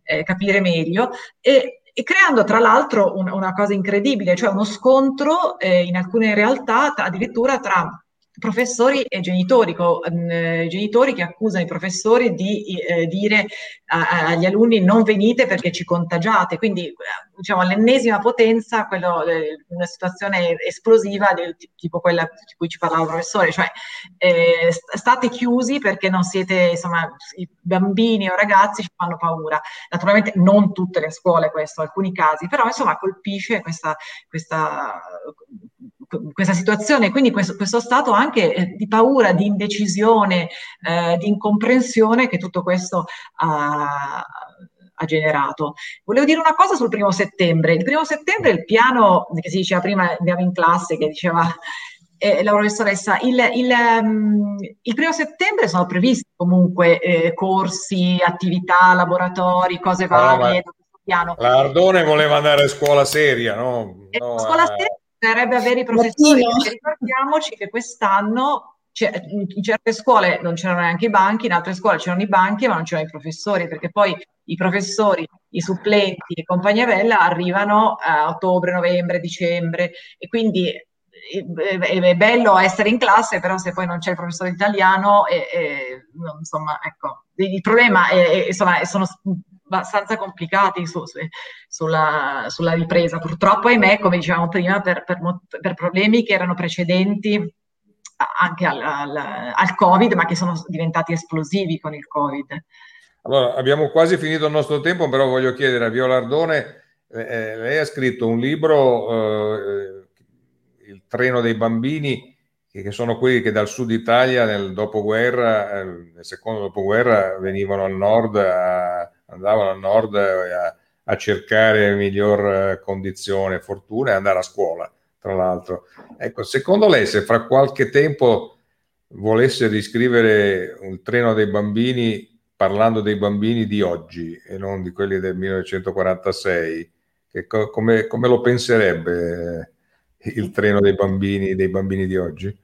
eh, 0.03 0.23
capire 0.23 0.61
meglio. 0.61 1.11
E, 1.39 1.81
e 1.97 2.03
creando 2.03 2.43
tra 2.43 2.59
l'altro 2.59 3.15
un, 3.15 3.29
una 3.29 3.53
cosa 3.53 3.73
incredibile, 3.73 4.35
cioè 4.35 4.49
uno 4.49 4.65
scontro 4.65 5.57
eh, 5.59 5.83
in 5.83 5.95
alcune 5.95 6.33
realtà 6.33 6.93
addirittura 6.93 7.59
tra 7.59 8.04
professori 8.39 9.03
e 9.03 9.19
genitori, 9.19 9.73
co, 9.73 10.03
eh, 10.03 10.67
genitori 10.69 11.13
che 11.13 11.23
accusano 11.23 11.63
i 11.63 11.67
professori 11.67 12.33
di 12.33 12.77
eh, 12.79 13.05
dire 13.07 13.45
a, 13.87 14.27
agli 14.27 14.45
alunni 14.45 14.79
non 14.79 15.03
venite 15.03 15.45
perché 15.45 15.71
ci 15.71 15.83
contagiate, 15.83 16.57
quindi 16.57 16.93
diciamo 17.35 17.61
all'ennesima 17.61 18.19
potenza 18.19 18.87
quello, 18.87 19.23
eh, 19.25 19.63
una 19.69 19.85
situazione 19.85 20.55
esplosiva 20.57 21.33
del, 21.33 21.55
tipo 21.75 21.99
quella 21.99 22.23
di 22.23 22.53
cui 22.57 22.67
ci 22.67 22.77
parlava 22.77 23.03
il 23.03 23.09
professore, 23.09 23.51
cioè 23.51 23.71
eh, 24.17 24.69
state 24.71 25.29
chiusi 25.29 25.79
perché 25.79 26.09
non 26.09 26.23
siete, 26.23 26.69
insomma, 26.71 27.09
i 27.37 27.47
bambini 27.59 28.29
o 28.29 28.35
ragazzi 28.35 28.81
ci 28.81 28.89
fanno 28.95 29.17
paura. 29.17 29.59
Naturalmente 29.89 30.33
non 30.35 30.73
tutte 30.73 30.99
le 30.99 31.11
scuole 31.11 31.51
questo, 31.51 31.81
alcuni 31.81 32.11
casi, 32.13 32.47
però 32.47 32.65
insomma 32.65 32.97
colpisce 32.97 33.61
questa, 33.61 33.95
questa 34.27 35.01
questa 36.33 36.53
situazione, 36.53 37.11
quindi 37.11 37.31
questo, 37.31 37.55
questo 37.55 37.79
stato 37.79 38.11
anche 38.11 38.53
eh, 38.53 38.65
di 38.75 38.87
paura, 38.87 39.33
di 39.33 39.45
indecisione, 39.45 40.49
eh, 40.81 41.17
di 41.17 41.27
incomprensione 41.27 42.27
che 42.27 42.37
tutto 42.37 42.63
questo 42.63 43.05
ha, 43.37 44.23
ha, 44.93 45.05
generato. 45.05 45.73
Volevo 46.03 46.25
dire 46.25 46.39
una 46.39 46.55
cosa 46.55 46.75
sul 46.75 46.89
primo 46.89 47.11
settembre. 47.11 47.73
Il 47.73 47.83
primo 47.83 48.03
settembre 48.03 48.51
il 48.51 48.65
piano 48.65 49.27
che 49.39 49.49
si 49.49 49.57
diceva 49.57 49.81
prima, 49.81 50.15
abbiamo 50.17 50.41
in 50.41 50.51
classe, 50.51 50.97
che 50.97 51.07
diceva 51.07 51.47
eh, 52.17 52.43
la 52.43 52.51
professoressa, 52.51 53.19
il, 53.21 53.37
il, 53.55 53.71
um, 54.01 54.57
il, 54.81 54.93
primo 54.93 55.11
settembre 55.11 55.67
sono 55.67 55.85
previsti 55.85 56.29
comunque 56.35 56.99
eh, 56.99 57.33
corsi, 57.33 58.17
attività, 58.25 58.93
laboratori, 58.93 59.79
cose 59.79 60.07
varie. 60.07 60.61
No, 60.65 60.73
piano. 61.05 61.35
L'Ardone 61.37 62.03
voleva 62.03 62.37
andare 62.37 62.63
a 62.63 62.67
scuola 62.67 63.05
seria, 63.05 63.55
no? 63.55 64.07
no 64.19 64.39
scuola 64.39 64.63
a... 64.63 64.65
seria 64.65 64.97
bisognerebbe 65.17 65.55
avere 65.55 65.79
i 65.81 65.85
professori, 65.85 66.43
ricordiamoci 66.69 67.55
che 67.55 67.69
quest'anno 67.69 68.77
in 68.97 69.61
certe 69.61 69.91
scuole 69.91 70.39
non 70.41 70.53
c'erano 70.53 70.79
neanche 70.81 71.07
i 71.07 71.09
banchi, 71.09 71.47
in 71.47 71.51
altre 71.51 71.73
scuole 71.73 71.97
c'erano 71.97 72.21
i 72.21 72.27
banchi 72.27 72.67
ma 72.67 72.75
non 72.75 72.83
c'erano 72.83 73.07
i 73.07 73.11
professori, 73.11 73.67
perché 73.67 73.89
poi 73.89 74.15
i 74.45 74.55
professori, 74.55 75.27
i 75.49 75.59
supplenti 75.61 76.33
e 76.33 76.43
compagnia 76.43 76.85
bella 76.85 77.19
arrivano 77.19 77.95
a 77.99 78.29
ottobre, 78.29 78.71
novembre, 78.71 79.19
dicembre. 79.19 79.91
E 80.17 80.27
quindi 80.27 80.71
è 80.71 82.15
bello 82.15 82.57
essere 82.57 82.89
in 82.89 82.99
classe, 82.99 83.39
però 83.39 83.57
se 83.57 83.73
poi 83.73 83.85
non 83.85 83.97
c'è 83.97 84.11
il 84.11 84.15
professore 84.15 84.51
italiano, 84.51 85.25
e, 85.25 85.47
e, 85.51 86.07
insomma, 86.37 86.79
ecco, 86.81 87.25
il 87.35 87.61
problema 87.61 88.07
è, 88.09 88.45
insomma, 88.47 88.85
sono 88.85 89.05
abbastanza 89.65 90.17
complicati 90.17 90.85
su, 90.85 91.05
su, 91.05 91.19
sulla, 91.67 92.45
sulla, 92.47 92.73
ripresa. 92.73 93.19
Purtroppo, 93.19 93.67
ahimè, 93.67 93.99
come 93.99 94.17
dicevamo 94.17 94.47
prima, 94.47 94.81
per, 94.81 95.03
per, 95.03 95.19
per 95.59 95.73
problemi 95.73 96.23
che 96.23 96.33
erano 96.33 96.53
precedenti 96.53 97.53
anche 98.39 98.65
al, 98.65 98.81
al, 98.81 99.15
al, 99.53 99.75
Covid, 99.75 100.13
ma 100.13 100.25
che 100.25 100.35
sono 100.35 100.53
diventati 100.67 101.13
esplosivi 101.13 101.79
con 101.79 101.93
il 101.93 102.07
Covid. 102.07 102.45
Allora, 103.23 103.55
abbiamo 103.55 103.89
quasi 103.89 104.17
finito 104.17 104.45
il 104.45 104.51
nostro 104.51 104.79
tempo, 104.79 105.09
però 105.09 105.27
voglio 105.27 105.53
chiedere 105.53 105.85
a 105.85 105.89
Viola 105.89 106.17
Ardone, 106.17 106.83
eh, 107.09 107.21
eh 107.21 107.57
lei 107.57 107.77
ha 107.79 107.85
scritto 107.85 108.27
un 108.27 108.39
libro, 108.39 109.09
eh, 109.09 110.07
Il 110.87 111.03
treno 111.07 111.41
dei 111.41 111.55
bambini, 111.55 112.37
che 112.69 112.91
sono 112.91 113.17
quelli 113.17 113.41
che 113.41 113.51
dal 113.51 113.67
sud 113.67 113.89
Italia 113.89 114.45
nel 114.45 114.73
dopoguerra, 114.73 115.79
eh, 115.79 115.83
nel 115.83 116.25
secondo 116.25 116.61
dopoguerra, 116.61 117.39
venivano 117.39 117.85
al 117.85 117.93
nord 117.93 118.35
a, 118.35 119.09
andavano 119.35 119.69
al 119.69 119.79
nord 119.79 120.15
a, 120.15 120.75
a 121.03 121.17
cercare 121.17 121.95
miglior 121.95 122.71
eh, 122.71 122.79
condizione, 122.81 123.59
fortuna 123.59 124.11
e 124.11 124.15
andare 124.15 124.39
a 124.39 124.43
scuola, 124.43 124.91
tra 125.19 125.33
l'altro. 125.33 125.85
Ecco, 126.17 126.43
secondo 126.43 126.87
lei 126.87 127.05
se 127.05 127.21
fra 127.21 127.45
qualche 127.45 127.89
tempo 127.89 128.57
volesse 129.09 129.67
riscrivere 129.67 130.75
un 130.81 131.01
treno 131.01 131.33
dei 131.33 131.47
bambini 131.47 132.33
parlando 132.55 133.01
dei 133.01 133.17
bambini 133.17 133.65
di 133.65 133.81
oggi 133.81 134.39
e 134.47 134.57
non 134.57 134.81
di 134.81 134.91
quelli 134.91 135.19
del 135.19 135.35
1946, 135.35 136.91
co- 137.47 137.69
come, 137.69 138.07
come 138.07 138.27
lo 138.27 138.41
penserebbe 138.41 139.73
il 140.17 140.51
treno 140.51 140.79
dei 140.79 140.95
bambini, 140.95 141.55
dei 141.55 141.69
bambini 141.69 142.07
di 142.07 142.17
oggi? 142.17 142.57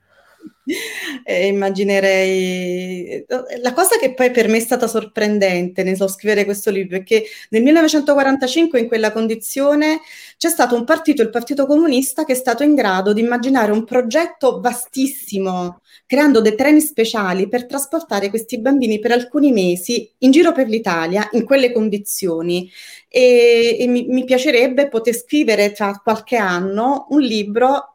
eh, 1.23 1.47
immaginerei... 1.47 3.25
La 3.61 3.73
cosa 3.73 3.97
che 3.97 4.13
poi 4.13 4.31
per 4.31 4.47
me 4.47 4.57
è 4.57 4.61
stata 4.61 4.87
sorprendente 4.87 5.83
nel 5.83 5.97
scrivere 6.07 6.45
questo 6.45 6.71
libro 6.71 6.97
è 6.97 7.03
che 7.03 7.25
nel 7.49 7.61
1945 7.63 8.79
in 8.79 8.87
quella 8.87 9.11
condizione 9.11 10.01
c'è 10.37 10.49
stato 10.49 10.75
un 10.75 10.85
partito, 10.85 11.21
il 11.21 11.29
Partito 11.29 11.65
Comunista, 11.65 12.23
che 12.23 12.33
è 12.33 12.35
stato 12.35 12.63
in 12.63 12.73
grado 12.73 13.13
di 13.13 13.21
immaginare 13.21 13.71
un 13.71 13.83
progetto 13.83 14.59
vastissimo, 14.59 15.81
creando 16.05 16.41
dei 16.41 16.55
treni 16.55 16.81
speciali 16.81 17.47
per 17.47 17.65
trasportare 17.65 18.29
questi 18.29 18.59
bambini 18.59 18.99
per 18.99 19.11
alcuni 19.11 19.51
mesi 19.51 20.09
in 20.19 20.31
giro 20.31 20.51
per 20.51 20.67
l'Italia 20.67 21.29
in 21.33 21.45
quelle 21.45 21.71
condizioni. 21.71 22.71
E, 23.07 23.77
e 23.79 23.87
mi, 23.87 24.05
mi 24.07 24.23
piacerebbe 24.23 24.87
poter 24.87 25.13
scrivere 25.13 25.73
tra 25.73 25.99
qualche 26.01 26.37
anno 26.37 27.07
un 27.09 27.21
libro 27.21 27.90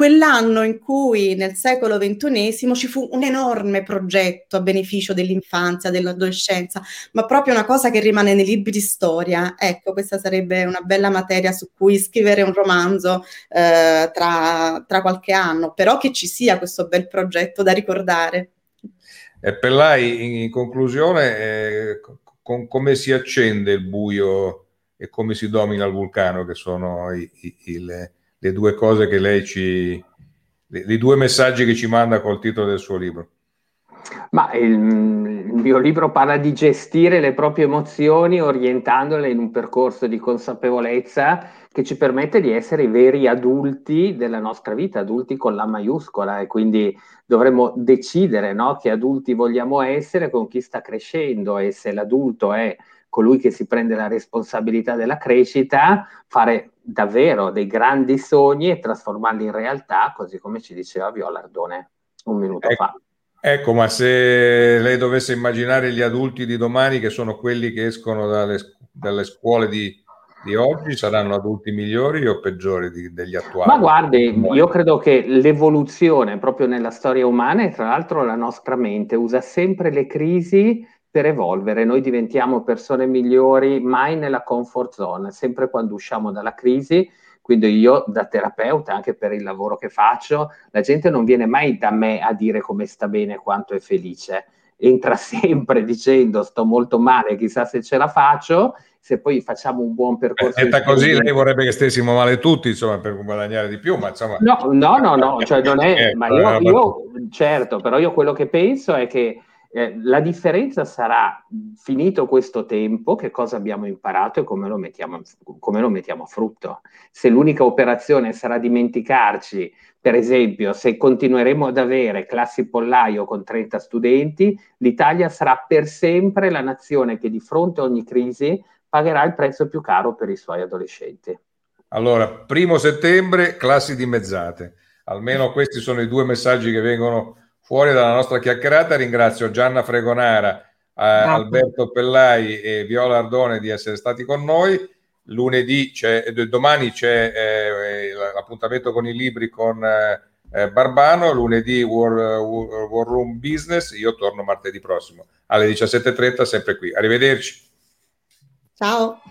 quell'anno 0.00 0.62
in 0.62 0.78
cui 0.78 1.34
nel 1.34 1.56
secolo 1.56 1.98
XXI 1.98 2.72
ci 2.72 2.86
fu 2.86 3.10
un 3.12 3.22
enorme 3.22 3.82
progetto 3.82 4.56
a 4.56 4.62
beneficio 4.62 5.12
dell'infanzia, 5.12 5.90
dell'adolescenza, 5.90 6.80
ma 7.12 7.26
proprio 7.26 7.52
una 7.52 7.66
cosa 7.66 7.90
che 7.90 8.00
rimane 8.00 8.32
nei 8.32 8.46
libri 8.46 8.70
di 8.70 8.80
storia. 8.80 9.56
Ecco, 9.58 9.92
questa 9.92 10.18
sarebbe 10.18 10.64
una 10.64 10.80
bella 10.80 11.10
materia 11.10 11.52
su 11.52 11.68
cui 11.76 11.98
scrivere 11.98 12.40
un 12.40 12.54
romanzo 12.54 13.26
eh, 13.50 14.10
tra, 14.10 14.82
tra, 14.88 15.02
qualche 15.02 15.34
anno, 15.34 15.74
però 15.74 15.98
che 15.98 16.14
ci 16.14 16.26
sia 16.26 16.56
questo 16.56 16.88
bel 16.88 17.06
progetto 17.06 17.62
da 17.62 17.72
ricordare. 17.72 18.52
E 19.38 19.54
per 19.58 19.72
lei, 19.72 20.44
in 20.44 20.50
conclusione, 20.50 21.36
eh, 21.36 22.00
con, 22.40 22.66
come 22.68 22.94
si 22.94 23.12
accende 23.12 23.72
il 23.72 23.86
buio 23.86 24.64
e 24.96 25.10
come 25.10 25.34
si 25.34 25.50
domina 25.50 25.84
il 25.84 25.92
vulcano, 25.92 26.46
che 26.46 26.54
sono 26.54 27.12
i, 27.12 27.30
i, 27.42 27.56
i 27.64 27.78
le 27.80 28.12
le 28.42 28.52
due 28.52 28.74
cose 28.74 29.06
che 29.06 29.18
lei 29.18 29.44
ci... 29.44 30.02
i 30.68 30.98
due 30.98 31.16
messaggi 31.16 31.64
che 31.64 31.74
ci 31.74 31.86
manda 31.86 32.20
col 32.20 32.40
titolo 32.40 32.66
del 32.66 32.78
suo 32.78 32.96
libro. 32.96 33.28
Ma 34.30 34.52
il, 34.52 34.72
il, 34.72 35.54
mio 35.54 35.78
libro 35.78 36.10
parla 36.10 36.38
di 36.38 36.54
gestire 36.54 37.20
le 37.20 37.34
proprie 37.34 37.66
emozioni 37.66 38.40
orientandole 38.40 39.28
in 39.28 39.38
un 39.38 39.50
percorso 39.50 40.06
di 40.06 40.18
consapevolezza 40.18 41.50
che 41.70 41.84
ci 41.84 41.96
permette 41.96 42.40
di 42.40 42.50
essere 42.50 42.84
i 42.84 42.88
veri 42.88 43.28
adulti 43.28 44.16
della 44.16 44.40
nostra 44.40 44.74
vita, 44.74 45.00
adulti 45.00 45.36
con 45.36 45.54
la 45.54 45.66
maiuscola 45.66 46.40
e 46.40 46.46
quindi 46.46 46.96
dovremmo 47.26 47.74
decidere 47.76 48.52
no, 48.52 48.76
che 48.80 48.90
adulti 48.90 49.34
vogliamo 49.34 49.82
essere 49.82 50.30
con 50.30 50.48
chi 50.48 50.60
sta 50.60 50.80
crescendo 50.80 51.58
e 51.58 51.70
se 51.72 51.92
l'adulto 51.92 52.52
è 52.52 52.74
colui 53.10 53.38
che 53.38 53.50
si 53.50 53.66
prende 53.66 53.96
la 53.96 54.06
responsabilità 54.06 54.94
della 54.94 55.18
crescita, 55.18 56.06
fare 56.28 56.70
davvero 56.80 57.50
dei 57.50 57.66
grandi 57.66 58.16
sogni 58.16 58.70
e 58.70 58.78
trasformarli 58.78 59.44
in 59.44 59.52
realtà, 59.52 60.14
così 60.16 60.38
come 60.38 60.60
ci 60.60 60.72
diceva 60.72 61.10
Viola 61.10 61.40
Ardone 61.40 61.90
un 62.24 62.38
minuto 62.38 62.68
ecco, 62.68 62.84
fa. 62.84 62.94
Ecco, 63.42 63.74
ma 63.74 63.88
se 63.88 64.78
lei 64.78 64.96
dovesse 64.96 65.32
immaginare 65.32 65.92
gli 65.92 66.02
adulti 66.02 66.46
di 66.46 66.56
domani, 66.56 67.00
che 67.00 67.10
sono 67.10 67.36
quelli 67.36 67.72
che 67.72 67.86
escono 67.86 68.28
dalle, 68.28 68.58
dalle 68.92 69.24
scuole 69.24 69.66
di, 69.66 69.92
di 70.44 70.54
oggi, 70.54 70.96
saranno 70.96 71.34
adulti 71.34 71.72
migliori 71.72 72.26
o 72.28 72.38
peggiori 72.38 72.90
di, 72.90 73.12
degli 73.12 73.34
attuali? 73.34 73.70
Ma 73.70 73.78
guardi, 73.78 74.38
io 74.52 74.66
credo 74.68 74.98
che 74.98 75.24
l'evoluzione 75.26 76.38
proprio 76.38 76.66
nella 76.66 76.90
storia 76.90 77.26
umana 77.26 77.64
e 77.64 77.70
tra 77.70 77.88
l'altro 77.88 78.24
la 78.24 78.36
nostra 78.36 78.76
mente 78.76 79.16
usa 79.16 79.40
sempre 79.40 79.90
le 79.90 80.06
crisi 80.06 80.86
per 81.10 81.26
evolvere, 81.26 81.84
noi 81.84 82.00
diventiamo 82.00 82.62
persone 82.62 83.06
migliori 83.06 83.80
mai 83.80 84.16
nella 84.16 84.42
comfort 84.42 84.94
zone, 84.94 85.32
sempre 85.32 85.68
quando 85.68 85.94
usciamo 85.94 86.30
dalla 86.30 86.54
crisi. 86.54 87.10
Quindi 87.42 87.78
io 87.78 88.04
da 88.06 88.26
terapeuta, 88.26 88.94
anche 88.94 89.14
per 89.14 89.32
il 89.32 89.42
lavoro 89.42 89.76
che 89.76 89.88
faccio, 89.88 90.50
la 90.70 90.82
gente 90.82 91.10
non 91.10 91.24
viene 91.24 91.46
mai 91.46 91.78
da 91.78 91.90
me 91.90 92.20
a 92.20 92.32
dire 92.32 92.60
come 92.60 92.86
sta 92.86 93.08
bene, 93.08 93.38
quanto 93.38 93.74
è 93.74 93.80
felice. 93.80 94.46
Entra 94.76 95.16
sempre 95.18 95.82
dicendo 95.82 96.44
sto 96.44 96.64
molto 96.64 97.00
male, 97.00 97.36
chissà 97.36 97.64
se 97.64 97.82
ce 97.82 97.96
la 97.96 98.06
faccio, 98.06 98.76
se 99.00 99.18
poi 99.18 99.40
facciamo 99.40 99.82
un 99.82 99.94
buon 99.94 100.16
percorso. 100.16 100.62
Detta 100.62 100.84
così 100.84 101.12
lei 101.20 101.32
vorrebbe 101.32 101.64
che 101.64 101.72
stessimo 101.72 102.14
male 102.14 102.38
tutti, 102.38 102.68
insomma, 102.68 103.00
per 103.00 103.20
guadagnare 103.20 103.66
di 103.66 103.78
più, 103.78 103.96
ma 103.96 104.10
insomma... 104.10 104.36
No, 104.38 104.68
no, 104.70 104.98
no, 104.98 105.16
no, 105.16 105.38
cioè 105.42 105.60
non 105.60 105.82
è... 105.82 106.12
ma 106.14 106.28
io, 106.28 106.60
io, 106.60 107.02
certo, 107.30 107.80
però 107.80 107.98
io 107.98 108.12
quello 108.12 108.32
che 108.32 108.46
penso 108.46 108.94
è 108.94 109.08
che 109.08 109.42
eh, 109.72 109.94
la 110.02 110.18
differenza 110.20 110.84
sarà, 110.84 111.46
finito 111.76 112.26
questo 112.26 112.66
tempo, 112.66 113.14
che 113.14 113.30
cosa 113.30 113.56
abbiamo 113.56 113.86
imparato 113.86 114.40
e 114.40 114.44
come 114.44 114.66
lo, 114.68 114.76
mettiamo, 114.76 115.22
come 115.60 115.80
lo 115.80 115.88
mettiamo 115.88 116.24
a 116.24 116.26
frutto. 116.26 116.80
Se 117.12 117.28
l'unica 117.28 117.64
operazione 117.64 118.32
sarà 118.32 118.58
dimenticarci, 118.58 119.72
per 120.00 120.16
esempio, 120.16 120.72
se 120.72 120.96
continueremo 120.96 121.68
ad 121.68 121.78
avere 121.78 122.26
classi 122.26 122.68
pollaio 122.68 123.24
con 123.24 123.44
30 123.44 123.78
studenti, 123.78 124.58
l'Italia 124.78 125.28
sarà 125.28 125.64
per 125.68 125.86
sempre 125.86 126.50
la 126.50 126.62
nazione 126.62 127.18
che 127.18 127.30
di 127.30 127.38
fronte 127.38 127.80
a 127.80 127.84
ogni 127.84 128.02
crisi 128.02 128.60
pagherà 128.88 129.22
il 129.22 129.34
prezzo 129.34 129.68
più 129.68 129.80
caro 129.80 130.16
per 130.16 130.30
i 130.30 130.36
suoi 130.36 130.62
adolescenti. 130.62 131.38
Allora, 131.88 132.28
primo 132.28 132.76
settembre, 132.76 133.56
classi 133.56 133.94
dimezzate. 133.94 134.74
Almeno 135.04 135.52
questi 135.52 135.78
sono 135.80 136.00
i 136.00 136.08
due 136.08 136.24
messaggi 136.24 136.72
che 136.72 136.80
vengono 136.80 137.36
Fuori 137.70 137.92
dalla 137.92 138.14
nostra 138.14 138.40
chiacchierata 138.40 138.96
ringrazio 138.96 139.52
Gianna 139.52 139.84
Fregonara, 139.84 140.58
eh, 140.60 141.04
Alberto 141.04 141.92
Pellai 141.92 142.60
e 142.60 142.84
Viola 142.84 143.18
Ardone 143.18 143.60
di 143.60 143.68
essere 143.68 143.94
stati 143.94 144.24
con 144.24 144.42
noi. 144.42 144.76
Lunedì 145.26 145.92
c'è, 145.92 146.32
domani 146.32 146.90
c'è 146.90 147.32
eh, 147.32 148.12
l'appuntamento 148.34 148.90
con 148.90 149.06
i 149.06 149.12
libri 149.12 149.48
con 149.50 149.84
eh, 149.84 150.70
Barbano, 150.72 151.30
lunedì 151.30 151.84
War, 151.84 152.40
War 152.40 153.06
Room 153.06 153.38
Business, 153.38 153.92
io 153.92 154.16
torno 154.16 154.42
martedì 154.42 154.80
prossimo 154.80 155.26
alle 155.46 155.68
17.30 155.68 156.42
sempre 156.42 156.76
qui. 156.76 156.92
Arrivederci. 156.92 157.68
Ciao. 158.74 159.22